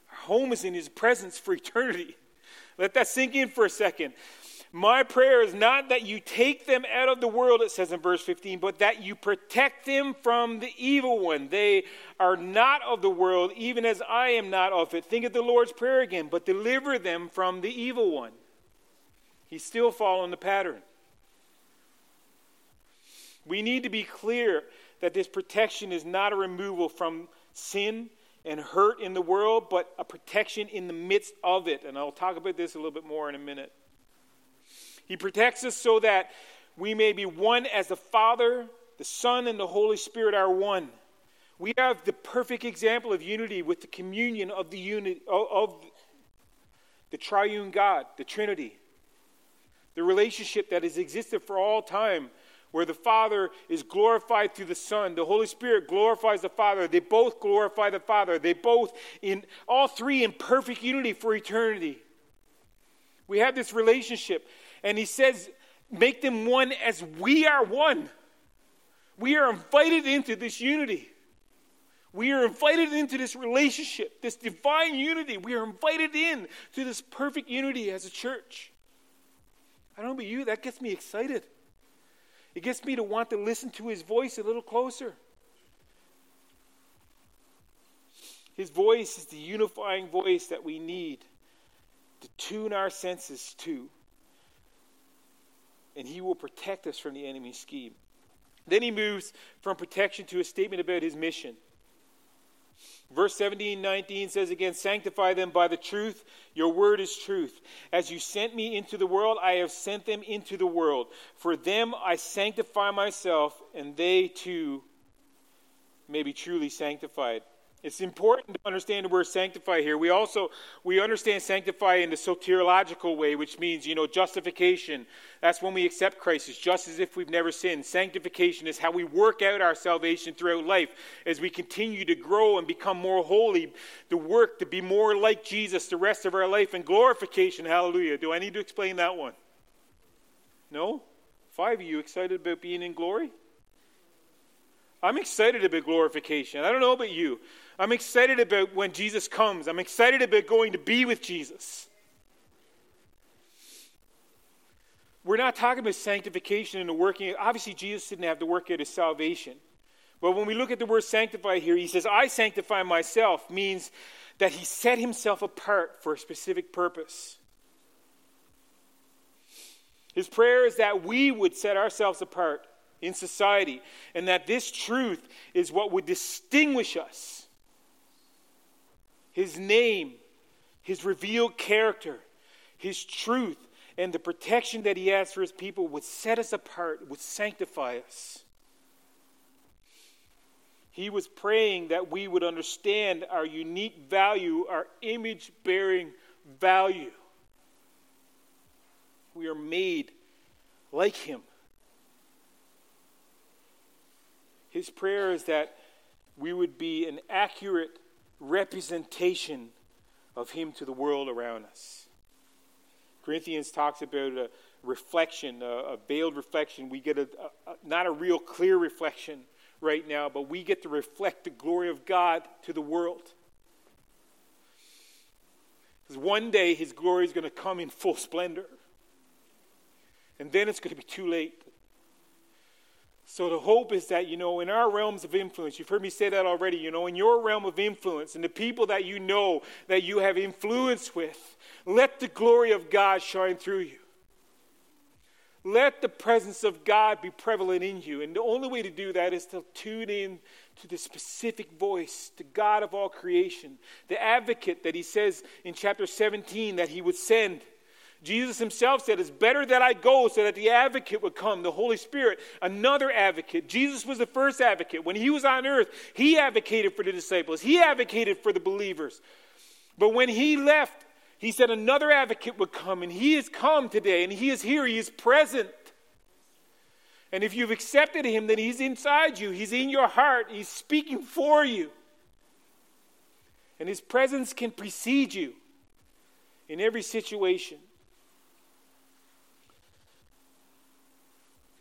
[0.08, 2.16] Our home is in His presence for eternity.
[2.78, 4.14] Let that sink in for a second.
[4.70, 7.98] My prayer is not that you take them out of the world, it says in
[7.98, 11.48] verse 15, but that you protect them from the evil one.
[11.48, 11.86] They
[12.20, 15.06] are not of the world, even as I am not of it.
[15.06, 18.30] Think of the Lord's Prayer again, but deliver them from the evil one.
[19.48, 20.80] He's still following the pattern.
[23.46, 24.62] We need to be clear
[25.00, 28.08] that this protection is not a removal from sin
[28.44, 31.84] and hurt in the world, but a protection in the midst of it.
[31.84, 33.72] And I'll talk about this a little bit more in a minute.
[35.06, 36.30] He protects us so that
[36.76, 38.66] we may be one as the Father,
[38.98, 40.88] the Son, and the Holy Spirit are one.
[41.58, 45.76] We have the perfect example of unity with the communion of the unity of
[47.10, 48.76] the triune God, the Trinity.
[49.94, 52.30] The relationship that has existed for all time
[52.74, 55.14] where the Father is glorified through the Son.
[55.14, 56.88] The Holy Spirit glorifies the Father.
[56.88, 58.36] They both glorify the Father.
[58.36, 61.98] They both, in all three, in perfect unity for eternity.
[63.28, 64.48] We have this relationship.
[64.82, 65.50] And he says,
[65.88, 68.10] make them one as we are one.
[69.20, 71.10] We are invited into this unity.
[72.12, 75.36] We are invited into this relationship, this divine unity.
[75.36, 78.72] We are invited in to this perfect unity as a church.
[79.96, 81.44] I don't know about you, that gets me excited.
[82.54, 85.14] It gets me to want to listen to his voice a little closer.
[88.56, 91.24] His voice is the unifying voice that we need
[92.20, 93.88] to tune our senses to,
[95.96, 97.94] and he will protect us from the enemy's scheme.
[98.66, 101.56] Then he moves from protection to a statement about his mission.
[103.10, 106.24] Verse 17, 19 says again, Sanctify them by the truth.
[106.54, 107.60] Your word is truth.
[107.92, 111.08] As you sent me into the world, I have sent them into the world.
[111.36, 114.82] For them I sanctify myself, and they too
[116.08, 117.42] may be truly sanctified.
[117.84, 119.98] It's important to understand the word sanctify here.
[119.98, 120.50] We also
[120.84, 125.04] we understand sanctify in the soteriological way, which means you know justification.
[125.42, 126.48] That's when we accept Christ.
[126.48, 127.84] It's just as if we've never sinned.
[127.84, 130.88] Sanctification is how we work out our salvation throughout life
[131.26, 133.70] as we continue to grow and become more holy.
[134.08, 137.66] The work to be more like Jesus the rest of our life and glorification.
[137.66, 138.16] Hallelujah.
[138.16, 139.34] Do I need to explain that one?
[140.70, 141.02] No.
[141.50, 143.30] Five of you excited about being in glory?
[145.02, 146.64] I'm excited about glorification.
[146.64, 147.40] I don't know about you.
[147.78, 149.66] I'm excited about when Jesus comes.
[149.66, 151.88] I'm excited about going to be with Jesus.
[155.24, 157.34] We're not talking about sanctification and the working.
[157.38, 159.54] Obviously, Jesus didn't have to work out his salvation.
[160.20, 163.90] But when we look at the word sanctify here, he says, I sanctify myself, means
[164.38, 167.38] that he set himself apart for a specific purpose.
[170.14, 172.66] His prayer is that we would set ourselves apart
[173.02, 173.82] in society
[174.14, 177.43] and that this truth is what would distinguish us
[179.34, 180.14] his name,
[180.80, 182.20] his revealed character,
[182.78, 183.58] his truth,
[183.98, 187.98] and the protection that he has for his people would set us apart, would sanctify
[188.06, 188.44] us.
[190.92, 196.12] He was praying that we would understand our unique value, our image bearing
[196.60, 197.10] value.
[199.34, 200.12] We are made
[200.92, 201.40] like him.
[204.70, 205.76] His prayer is that
[206.36, 207.98] we would be an accurate
[208.40, 209.68] representation
[210.36, 212.06] of Him to the world around us.
[213.24, 214.50] Corinthians talks about a
[214.82, 216.90] reflection, a, a veiled reflection.
[216.90, 217.28] We get a,
[217.66, 219.40] a, not a real clear reflection
[219.80, 223.32] right now, but we get to reflect the glory of God to the world.
[226.02, 228.66] Because one day His glory is going to come in full splendor.
[230.38, 231.62] And then it's going to be too late.
[233.26, 236.10] So the hope is that, you know, in our realms of influence, you've heard me
[236.10, 239.18] say that already, you know, in your realm of influence and the people that you
[239.18, 241.56] know that you have influence with,
[241.86, 243.98] let the glory of God shine through you.
[245.66, 248.20] Let the presence of God be prevalent in you.
[248.20, 250.38] And the only way to do that is to tune in
[250.82, 255.72] to the specific voice, the God of all creation, the advocate that he says in
[255.72, 257.62] chapter 17 that he would send
[258.24, 261.70] Jesus himself said, It's better that I go so that the advocate would come, the
[261.70, 263.68] Holy Spirit, another advocate.
[263.68, 265.04] Jesus was the first advocate.
[265.04, 269.20] When he was on earth, he advocated for the disciples, he advocated for the believers.
[269.98, 271.04] But when he left,
[271.38, 274.86] he said another advocate would come, and he has come today, and he is here,
[274.86, 275.70] he is present.
[277.30, 281.20] And if you've accepted him, then he's inside you, he's in your heart, he's speaking
[281.20, 281.90] for you.
[283.78, 285.54] And his presence can precede you
[286.68, 287.78] in every situation.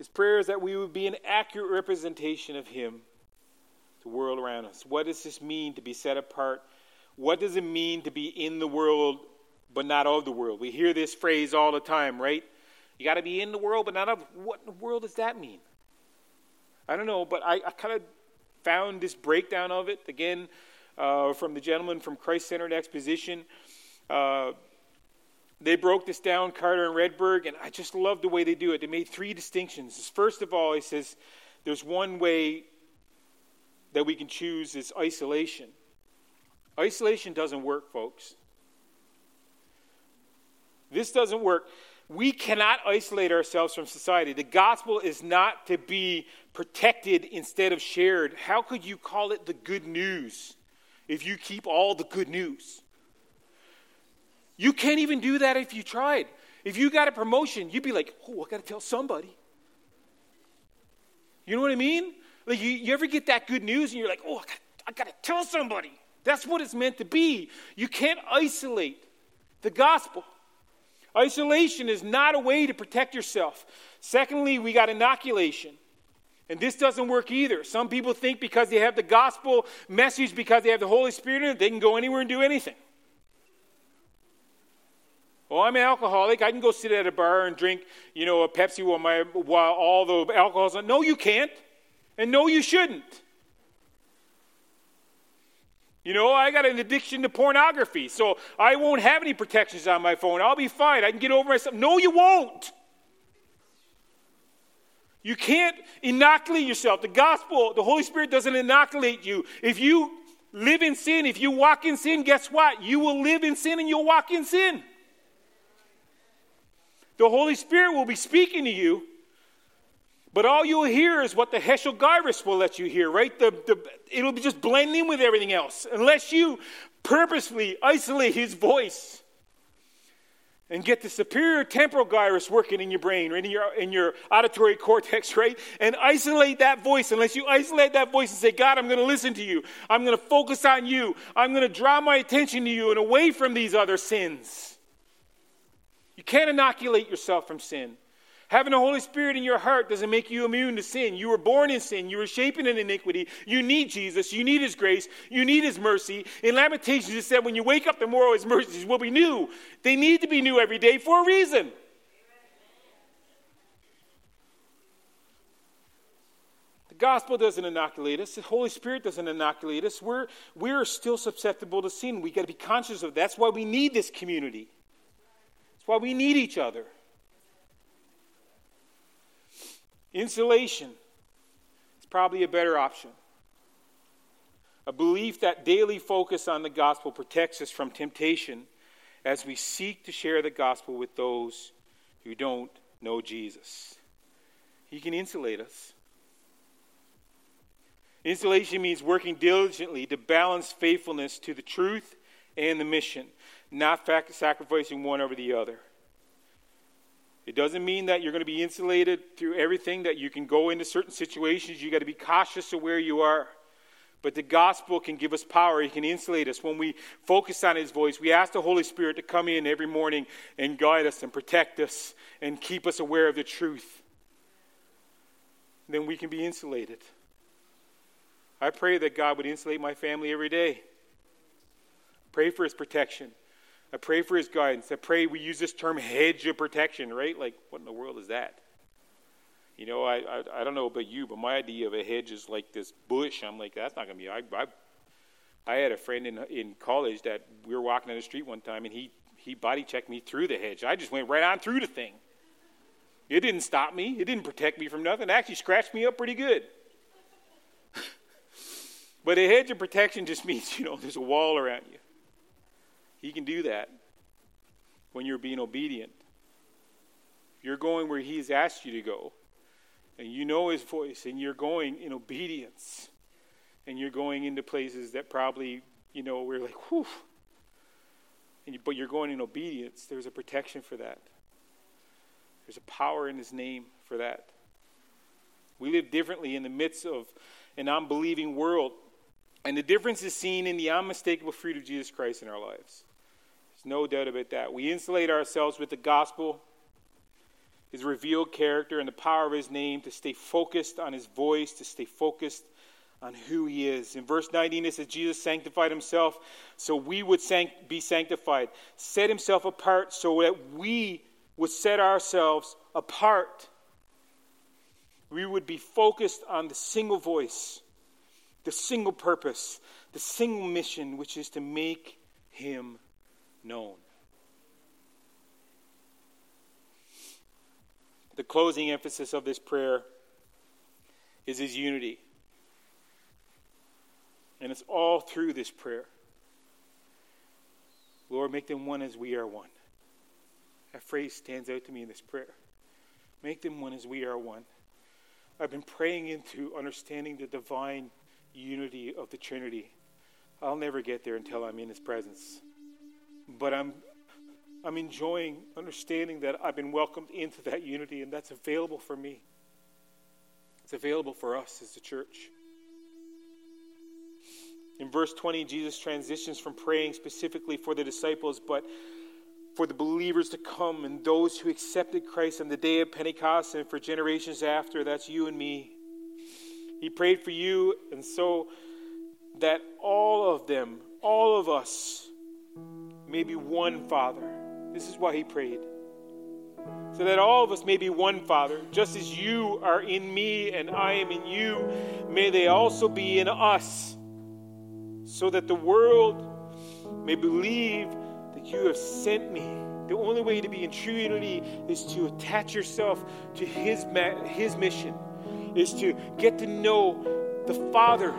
[0.03, 3.03] His prayer is that we would be an accurate representation of Him
[4.01, 4.83] to the world around us.
[4.85, 6.61] What does this mean to be set apart?
[7.15, 9.19] What does it mean to be in the world
[9.73, 10.59] but not of the world?
[10.59, 12.43] We hear this phrase all the time, right?
[12.99, 14.25] You got to be in the world but not of.
[14.35, 15.59] What in the world does that mean?
[16.85, 18.01] I don't know, but I, I kind of
[18.61, 20.49] found this breakdown of it again
[20.97, 23.45] uh, from the gentleman from Christ Centered Exposition.
[24.09, 24.51] Uh,
[25.63, 28.73] they broke this down, Carter and Wredberg, and I just love the way they do
[28.73, 28.81] it.
[28.81, 30.11] They made three distinctions.
[30.13, 31.15] First of all, he says
[31.63, 32.63] there's one way
[33.93, 35.69] that we can choose is isolation.
[36.77, 38.35] Isolation doesn't work, folks.
[40.91, 41.67] This doesn't work.
[42.09, 44.33] We cannot isolate ourselves from society.
[44.33, 48.35] The gospel is not to be protected instead of shared.
[48.45, 50.55] How could you call it the good news
[51.07, 52.82] if you keep all the good news?
[54.57, 56.27] You can't even do that if you tried.
[56.63, 59.35] If you got a promotion, you'd be like, oh, I got to tell somebody.
[61.45, 62.13] You know what I mean?
[62.45, 64.41] Like, you, you ever get that good news and you're like, oh,
[64.87, 65.91] I got to tell somebody.
[66.23, 67.49] That's what it's meant to be.
[67.75, 69.03] You can't isolate
[69.61, 70.23] the gospel.
[71.17, 73.65] Isolation is not a way to protect yourself.
[73.99, 75.75] Secondly, we got inoculation.
[76.49, 77.63] And this doesn't work either.
[77.63, 81.59] Some people think because they have the gospel message, because they have the Holy Spirit
[81.59, 82.75] they can go anywhere and do anything.
[85.53, 86.41] Well, I'm an alcoholic.
[86.41, 87.81] I can go sit at a bar and drink,
[88.15, 90.87] you know, a Pepsi while, my, while all the alcohol's on.
[90.87, 91.51] No, you can't.
[92.17, 93.21] And no, you shouldn't.
[96.03, 100.01] You know, I got an addiction to pornography, so I won't have any protections on
[100.01, 100.41] my phone.
[100.41, 101.03] I'll be fine.
[101.03, 101.75] I can get over myself.
[101.75, 102.71] No, you won't.
[105.21, 107.03] You can't inoculate yourself.
[107.03, 109.45] The gospel, the Holy Spirit doesn't inoculate you.
[109.61, 110.17] If you
[110.51, 112.81] live in sin, if you walk in sin, guess what?
[112.81, 114.83] You will live in sin and you'll walk in sin.
[117.23, 119.03] The Holy Spirit will be speaking to you,
[120.33, 123.39] but all you'll hear is what the Heschl Gyrus will let you hear, right?
[123.39, 126.59] The, the, it'll be just blend in with everything else unless you
[127.01, 129.21] purposefully isolate his voice
[130.69, 134.15] and get the superior temporal gyrus working in your brain, right in your, in your
[134.29, 135.57] auditory cortex, right?
[135.79, 137.13] And isolate that voice.
[137.13, 139.63] Unless you isolate that voice and say, God, I'm going to listen to you.
[139.89, 141.15] I'm going to focus on you.
[141.37, 144.72] I'm going to draw my attention to you and away from these other sins.
[146.23, 147.97] You can't inoculate yourself from sin.
[148.47, 151.15] Having the Holy Spirit in your heart doesn't make you immune to sin.
[151.15, 152.09] You were born in sin.
[152.09, 153.27] You were shaping in iniquity.
[153.45, 154.31] You need Jesus.
[154.31, 155.09] You need His grace.
[155.29, 156.25] You need His mercy.
[156.41, 159.49] In Lamentations, it said, when you wake up tomorrow, His mercies will be new.
[159.81, 161.73] They need to be new every day for a reason.
[166.87, 168.35] The gospel doesn't inoculate us.
[168.35, 170.01] The Holy Spirit doesn't inoculate us.
[170.01, 172.21] We're, we're still susceptible to sin.
[172.21, 173.19] We've got to be conscious of that.
[173.19, 174.69] That's why we need this community.
[175.83, 176.85] That's why we need each other.
[180.13, 180.91] Insulation
[181.99, 183.09] is probably a better option.
[184.87, 188.63] A belief that daily focus on the gospel protects us from temptation
[189.25, 191.73] as we seek to share the gospel with those
[192.23, 192.71] who don't
[193.01, 193.95] know Jesus.
[194.89, 195.91] He can insulate us.
[198.23, 202.15] Insulation means working diligently to balance faithfulness to the truth
[202.55, 203.25] and the mission,
[203.73, 205.79] not sacrificing one over the other.
[207.45, 210.69] It doesn't mean that you're going to be insulated through everything, that you can go
[210.69, 211.81] into certain situations.
[211.81, 213.47] You've got to be cautious of where you are.
[214.21, 215.81] But the gospel can give us power.
[215.81, 216.63] He can insulate us.
[216.63, 216.95] When we
[217.25, 220.25] focus on His voice, we ask the Holy Spirit to come in every morning
[220.57, 224.01] and guide us and protect us and keep us aware of the truth.
[225.89, 226.99] Then we can be insulated.
[228.61, 230.79] I pray that God would insulate my family every day.
[232.31, 233.31] Pray for His protection.
[233.93, 234.91] I pray for his guidance.
[234.91, 237.37] I pray we use this term hedge of protection, right?
[237.37, 238.59] Like, what in the world is that?
[239.77, 242.31] You know, I, I, I don't know about you, but my idea of a hedge
[242.31, 243.43] is like this bush.
[243.43, 244.29] I'm like, that's not going to be.
[244.29, 244.65] I, I,
[245.67, 248.61] I had a friend in, in college that we were walking down the street one
[248.61, 250.83] time, and he, he body checked me through the hedge.
[250.83, 252.13] I just went right on through the thing.
[253.29, 255.29] It didn't stop me, it didn't protect me from nothing.
[255.29, 256.63] It actually scratched me up pretty good.
[259.23, 261.99] but a hedge of protection just means, you know, there's a wall around you.
[263.23, 263.89] He can do that
[265.13, 266.11] when you're being obedient.
[267.61, 269.31] You're going where He's asked you to go,
[270.19, 273.07] and you know His voice, and you're going in obedience,
[273.87, 277.07] and you're going into places that probably, you know, we're like, whew.
[278.65, 281.19] You, but you're going in obedience, there's a protection for that.
[282.67, 284.47] There's a power in His name for that.
[285.79, 287.27] We live differently in the midst of
[287.77, 288.91] an unbelieving world.
[289.63, 293.05] And the difference is seen in the unmistakable fruit of Jesus Christ in our lives.
[293.83, 294.73] There's no doubt about that.
[294.73, 296.61] We insulate ourselves with the gospel,
[297.91, 301.73] his revealed character, and the power of his name to stay focused on his voice,
[301.73, 302.63] to stay focused
[303.21, 304.15] on who he is.
[304.15, 306.37] In verse 19, it says, Jesus sanctified himself
[306.75, 307.41] so we would
[307.87, 311.23] be sanctified, set himself apart so that we
[311.55, 313.69] would set ourselves apart.
[315.29, 317.81] We would be focused on the single voice,
[318.65, 319.79] the single purpose,
[320.11, 322.19] the single mission, which is to make
[322.49, 322.99] him
[323.63, 323.95] known.
[328.35, 330.03] The closing emphasis of this prayer
[331.45, 332.19] is his unity.
[334.59, 336.05] And it's all through this prayer.
[338.29, 339.69] Lord, make them one as we are one.
[340.93, 342.47] That phrase stands out to me in this prayer.
[343.43, 344.63] Make them one as we are one.
[345.59, 348.09] I've been praying into understanding the divine
[348.53, 349.91] unity of the Trinity.
[350.61, 352.61] I'll never get there until I'm in His presence
[353.47, 353.93] but I'm
[354.85, 359.39] I'm enjoying understanding that I've been welcomed into that unity and that's available for me.
[360.83, 362.49] It's available for us as the church.
[364.99, 368.85] In verse 20, Jesus transitions from praying specifically for the disciples, but
[369.75, 373.75] for the believers to come and those who accepted Christ on the day of Pentecost
[373.75, 375.03] and for generations after.
[375.03, 375.91] That's you and me.
[376.99, 378.67] He prayed for you, and so
[379.59, 382.29] that all of them, all of us,
[383.33, 384.47] may be one Father.
[384.93, 385.79] This is why he prayed.
[387.17, 390.71] So that all of us may be one Father, just as you are in me
[390.71, 391.91] and I am in you,
[392.29, 394.15] may they also be in us,
[395.25, 396.45] so that the world
[397.25, 398.07] may believe
[398.53, 399.61] that you have sent me.
[400.07, 403.25] The only way to be in true unity is to attach yourself
[403.55, 404.05] to His,
[404.45, 405.15] his mission,
[405.75, 407.23] is to get to know
[407.65, 408.31] the Father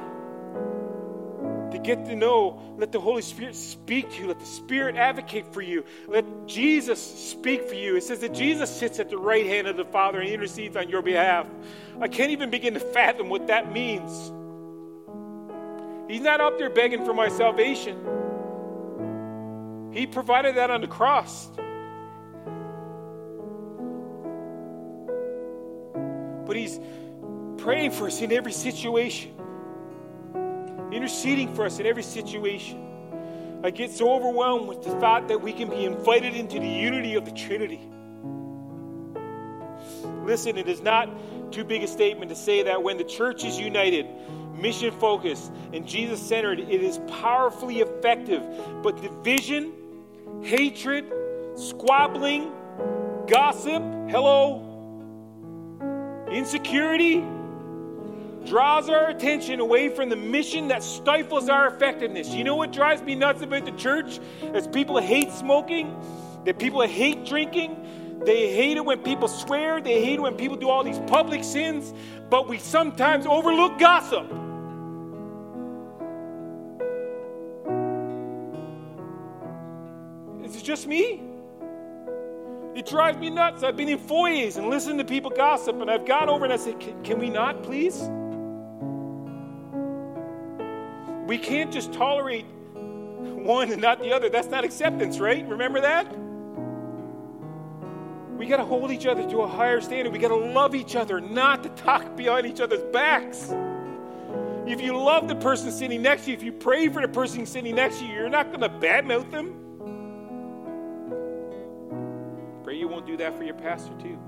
[1.74, 2.60] to get to know.
[2.78, 4.28] Let the Holy Spirit speak to you.
[4.28, 5.84] Let the Spirit advocate for you.
[6.08, 7.96] Let Jesus speak for you.
[7.96, 10.88] It says that Jesus sits at the right hand of the Father and intercedes on
[10.88, 11.46] your behalf.
[12.00, 14.10] I can't even begin to fathom what that means.
[16.10, 17.98] He's not up there begging for my salvation.
[19.92, 21.48] He provided that on the cross.
[26.46, 26.78] But He's
[27.58, 29.33] praying for us in every situation
[30.94, 32.80] interceding for us in every situation.
[33.64, 37.14] I get so overwhelmed with the thought that we can be invited into the unity
[37.14, 37.80] of the Trinity.
[40.24, 41.08] Listen, it is not
[41.52, 44.06] too big a statement to say that when the church is united,
[44.54, 48.42] mission focused, and Jesus centered, it is powerfully effective.
[48.82, 49.72] But division,
[50.42, 51.10] hatred,
[51.56, 52.52] squabbling,
[53.26, 54.60] gossip, hello,
[56.30, 57.24] insecurity,
[58.44, 62.28] draws our attention away from the mission that stifles our effectiveness.
[62.28, 64.20] You know what drives me nuts about the church?
[64.54, 65.96] Is people hate smoking,
[66.44, 70.56] that people hate drinking, they hate it when people swear, they hate it when people
[70.56, 71.92] do all these public sins,
[72.30, 74.26] but we sometimes overlook gossip.
[80.44, 81.22] Is it just me?
[82.74, 83.62] It drives me nuts.
[83.62, 86.56] I've been in foyers and listened to people gossip, and I've gone over and I
[86.56, 88.08] said, Can we not, please?
[91.26, 94.28] We can't just tolerate one and not the other.
[94.28, 95.46] That's not acceptance, right?
[95.48, 96.06] Remember that?
[98.36, 100.12] We got to hold each other to a higher standard.
[100.12, 103.54] We got to love each other, not to talk behind each other's backs.
[104.66, 107.46] If you love the person sitting next to you, if you pray for the person
[107.46, 109.60] sitting next to you, you're not going to badmouth them.
[112.64, 114.18] Pray you won't do that for your pastor, too.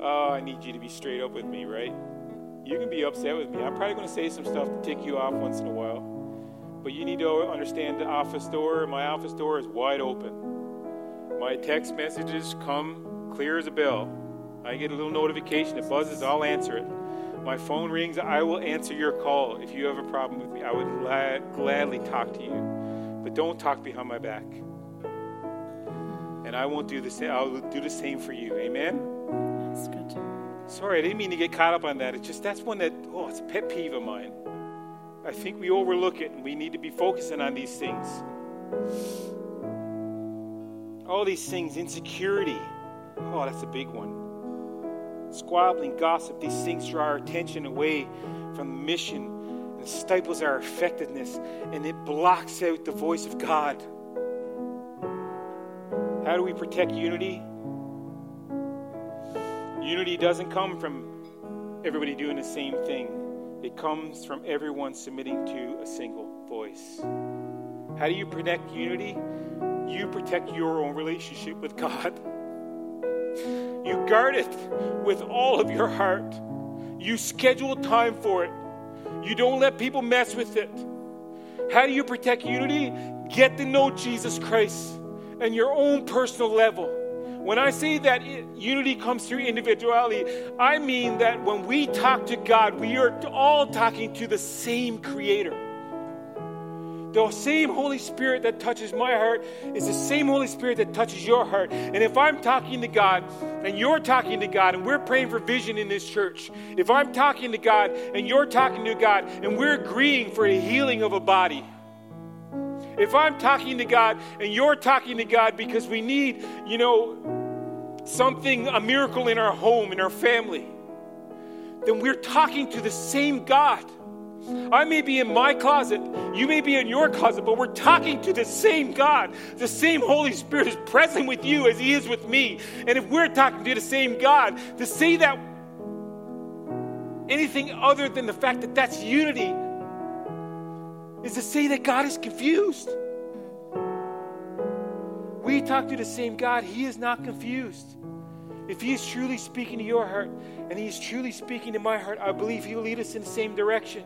[0.00, 1.92] Oh, I need you to be straight up with me, right?
[2.68, 3.62] You can be upset with me.
[3.62, 6.00] I'm probably going to say some stuff to tick you off once in a while.
[6.82, 11.40] But you need to understand the office door, my office door is wide open.
[11.40, 14.14] My text messages come clear as a bell.
[14.64, 16.84] I get a little notification, it buzzes, I'll answer it.
[17.42, 19.56] My phone rings, I will answer your call.
[19.62, 23.20] If you have a problem with me, I would la- gladly talk to you.
[23.24, 24.44] But don't talk behind my back.
[26.44, 27.30] And I won't do the same.
[27.30, 28.54] I'll do the same for you.
[28.56, 29.00] Amen?
[29.72, 30.37] That's good.
[30.68, 32.14] Sorry, I didn't mean to get caught up on that.
[32.14, 34.32] It's just that's one that, oh, it's a pet peeve of mine.
[35.24, 38.06] I think we overlook it and we need to be focusing on these things.
[41.08, 42.58] All these things, insecurity.
[43.16, 45.32] Oh, that's a big one.
[45.32, 48.06] Squabbling, gossip, these things draw our attention away
[48.54, 49.24] from the mission
[49.78, 51.40] and stifles our effectiveness
[51.72, 53.82] and it blocks out the voice of God.
[56.26, 57.42] How do we protect unity?
[59.88, 63.08] Unity doesn't come from everybody doing the same thing,
[63.62, 67.00] it comes from everyone submitting to a single voice.
[67.98, 69.16] How do you protect unity?
[69.90, 72.20] You protect your own relationship with God.
[73.86, 74.54] You guard it
[75.06, 76.38] with all of your heart.
[76.98, 78.52] You schedule time for it.
[79.26, 80.70] You don't let people mess with it.
[81.72, 82.92] How do you protect unity?
[83.34, 85.00] Get to know Jesus Christ
[85.40, 86.97] and your own personal level.
[87.48, 88.22] When I say that
[88.58, 90.22] unity comes through individuality,
[90.58, 94.98] I mean that when we talk to God, we are all talking to the same
[94.98, 95.56] Creator.
[97.14, 101.26] The same Holy Spirit that touches my heart is the same Holy Spirit that touches
[101.26, 101.72] your heart.
[101.72, 103.24] And if I'm talking to God
[103.64, 107.14] and you're talking to God and we're praying for vision in this church, if I'm
[107.14, 111.14] talking to God and you're talking to God and we're agreeing for the healing of
[111.14, 111.64] a body,
[112.98, 117.37] if I'm talking to God and you're talking to God because we need, you know,
[118.08, 120.66] something, a miracle in our home, in our family,
[121.84, 123.84] then we're talking to the same God.
[124.72, 126.00] I may be in my closet,
[126.34, 129.34] you may be in your closet, but we're talking to the same God.
[129.56, 132.60] The same Holy Spirit is present with you as He is with me.
[132.86, 135.38] And if we're talking to the same God, to say that
[137.28, 139.54] anything other than the fact that that's unity
[141.24, 142.88] is to say that God is confused.
[145.42, 147.97] We talk to the same God, He is not confused.
[148.68, 150.30] If He is truly speaking to your heart
[150.70, 153.28] and He is truly speaking to my heart, I believe He'll lead us in the
[153.28, 154.04] same direction.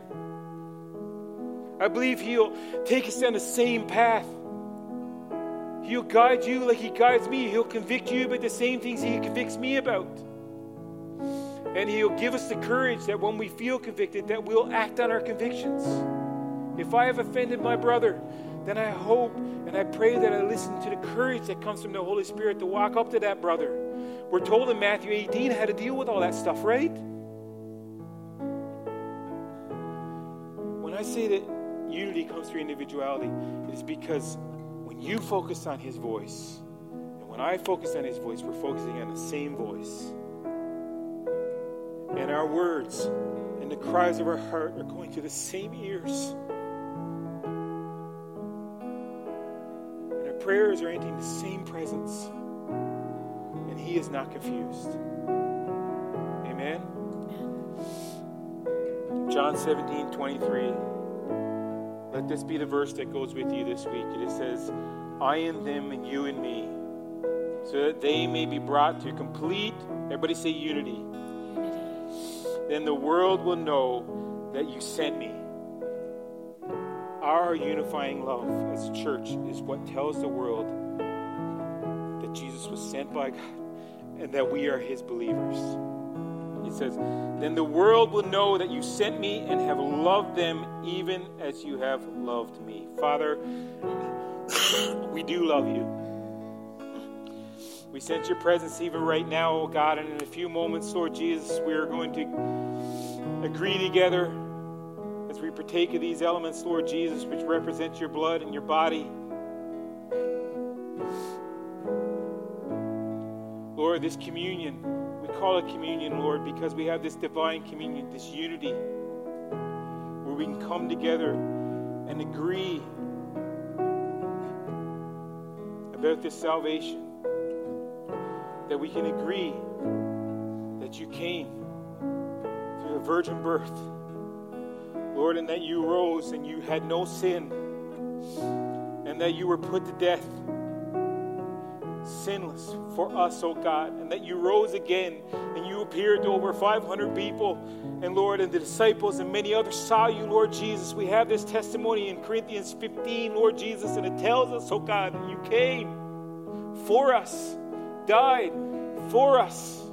[1.81, 2.55] I believe He'll
[2.85, 4.25] take us down the same path.
[5.83, 7.49] He'll guide you like He guides me.
[7.49, 10.07] He'll convict you about the same things He convicts me about.
[11.75, 15.11] And He'll give us the courage that when we feel convicted, that we'll act on
[15.11, 15.83] our convictions.
[16.79, 18.21] If I have offended my brother,
[18.65, 21.91] then I hope and I pray that I listen to the courage that comes from
[21.91, 23.82] the Holy Spirit to walk up to that brother.
[24.29, 26.91] We're told in Matthew 18 how to deal with all that stuff, right?
[30.81, 31.43] When I say that
[31.89, 33.31] unity comes through individuality,
[33.67, 34.37] it is because
[34.83, 36.59] when you focus on His voice,
[36.91, 40.13] and when I focus on His voice, we're focusing on the same voice.
[42.17, 43.05] And our words
[43.61, 46.35] and the cries of our heart are going to the same ears.
[50.11, 52.29] And our prayers are entering the same presence.
[53.83, 54.97] He is not confused.
[56.47, 56.81] Amen.
[59.29, 60.73] John 17, 23.
[62.13, 64.05] Let this be the verse that goes with you this week.
[64.15, 64.71] It says,
[65.21, 66.69] I in them and you in me,
[67.65, 69.73] so that they may be brought to complete,
[70.05, 70.91] everybody say unity.
[70.91, 71.77] unity.
[72.69, 75.31] Then the world will know that you sent me
[77.21, 80.67] our unifying love as a church is what tells the world
[82.21, 83.62] that Jesus was sent by God
[84.19, 85.57] and that we are his believers.
[86.63, 90.65] He says, Then the world will know that you sent me and have loved them
[90.85, 92.87] even as you have loved me.
[92.99, 93.37] Father,
[95.11, 96.03] we do love you.
[97.91, 101.13] We sense your presence even right now, oh God, and in a few moments, Lord
[101.13, 104.31] Jesus, we are going to agree together
[105.29, 109.07] as we partake of these elements, Lord Jesus, which represent your blood and your body.
[113.93, 114.81] Lord, this communion,
[115.21, 120.45] we call it communion, Lord, because we have this divine communion, this unity, where we
[120.45, 122.81] can come together and agree
[125.93, 127.03] about this salvation.
[128.67, 129.53] That we can agree
[130.79, 131.49] that you came
[131.99, 133.79] through the virgin birth
[135.15, 137.51] Lord, and that you rose and you had no sin,
[139.05, 140.25] and that you were put to death
[142.05, 145.21] sinless for us, oh God, and that you rose again
[145.55, 147.57] and you appeared to over 500 people.
[148.03, 150.93] And Lord, and the disciples and many others saw you, Lord Jesus.
[150.93, 155.13] We have this testimony in Corinthians 15, Lord Jesus, and it tells us, oh God,
[155.13, 155.89] that you came
[156.87, 157.57] for us,
[158.07, 158.53] died
[159.11, 159.83] for us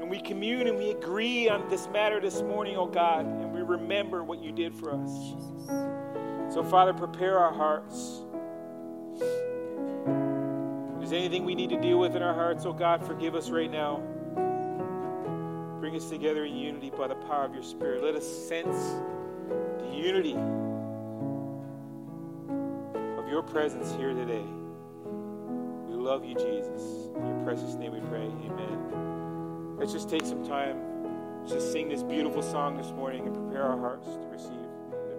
[0.00, 3.62] And we commune and we agree on this matter this morning, oh God, and we
[3.62, 5.10] remember what you did for us.
[6.54, 8.22] So, Father, prepare our hearts.
[11.12, 13.70] There's anything we need to deal with in our hearts, oh God, forgive us right
[13.70, 13.96] now.
[15.78, 18.02] Bring us together in unity by the power of your Spirit.
[18.02, 18.74] Let us sense
[19.78, 20.32] the unity
[23.18, 24.42] of your presence here today.
[25.86, 27.10] We love you, Jesus.
[27.14, 28.24] In your precious name we pray.
[28.24, 29.76] Amen.
[29.76, 30.80] Let's just take some time,
[31.46, 34.61] just sing this beautiful song this morning and prepare our hearts to receive.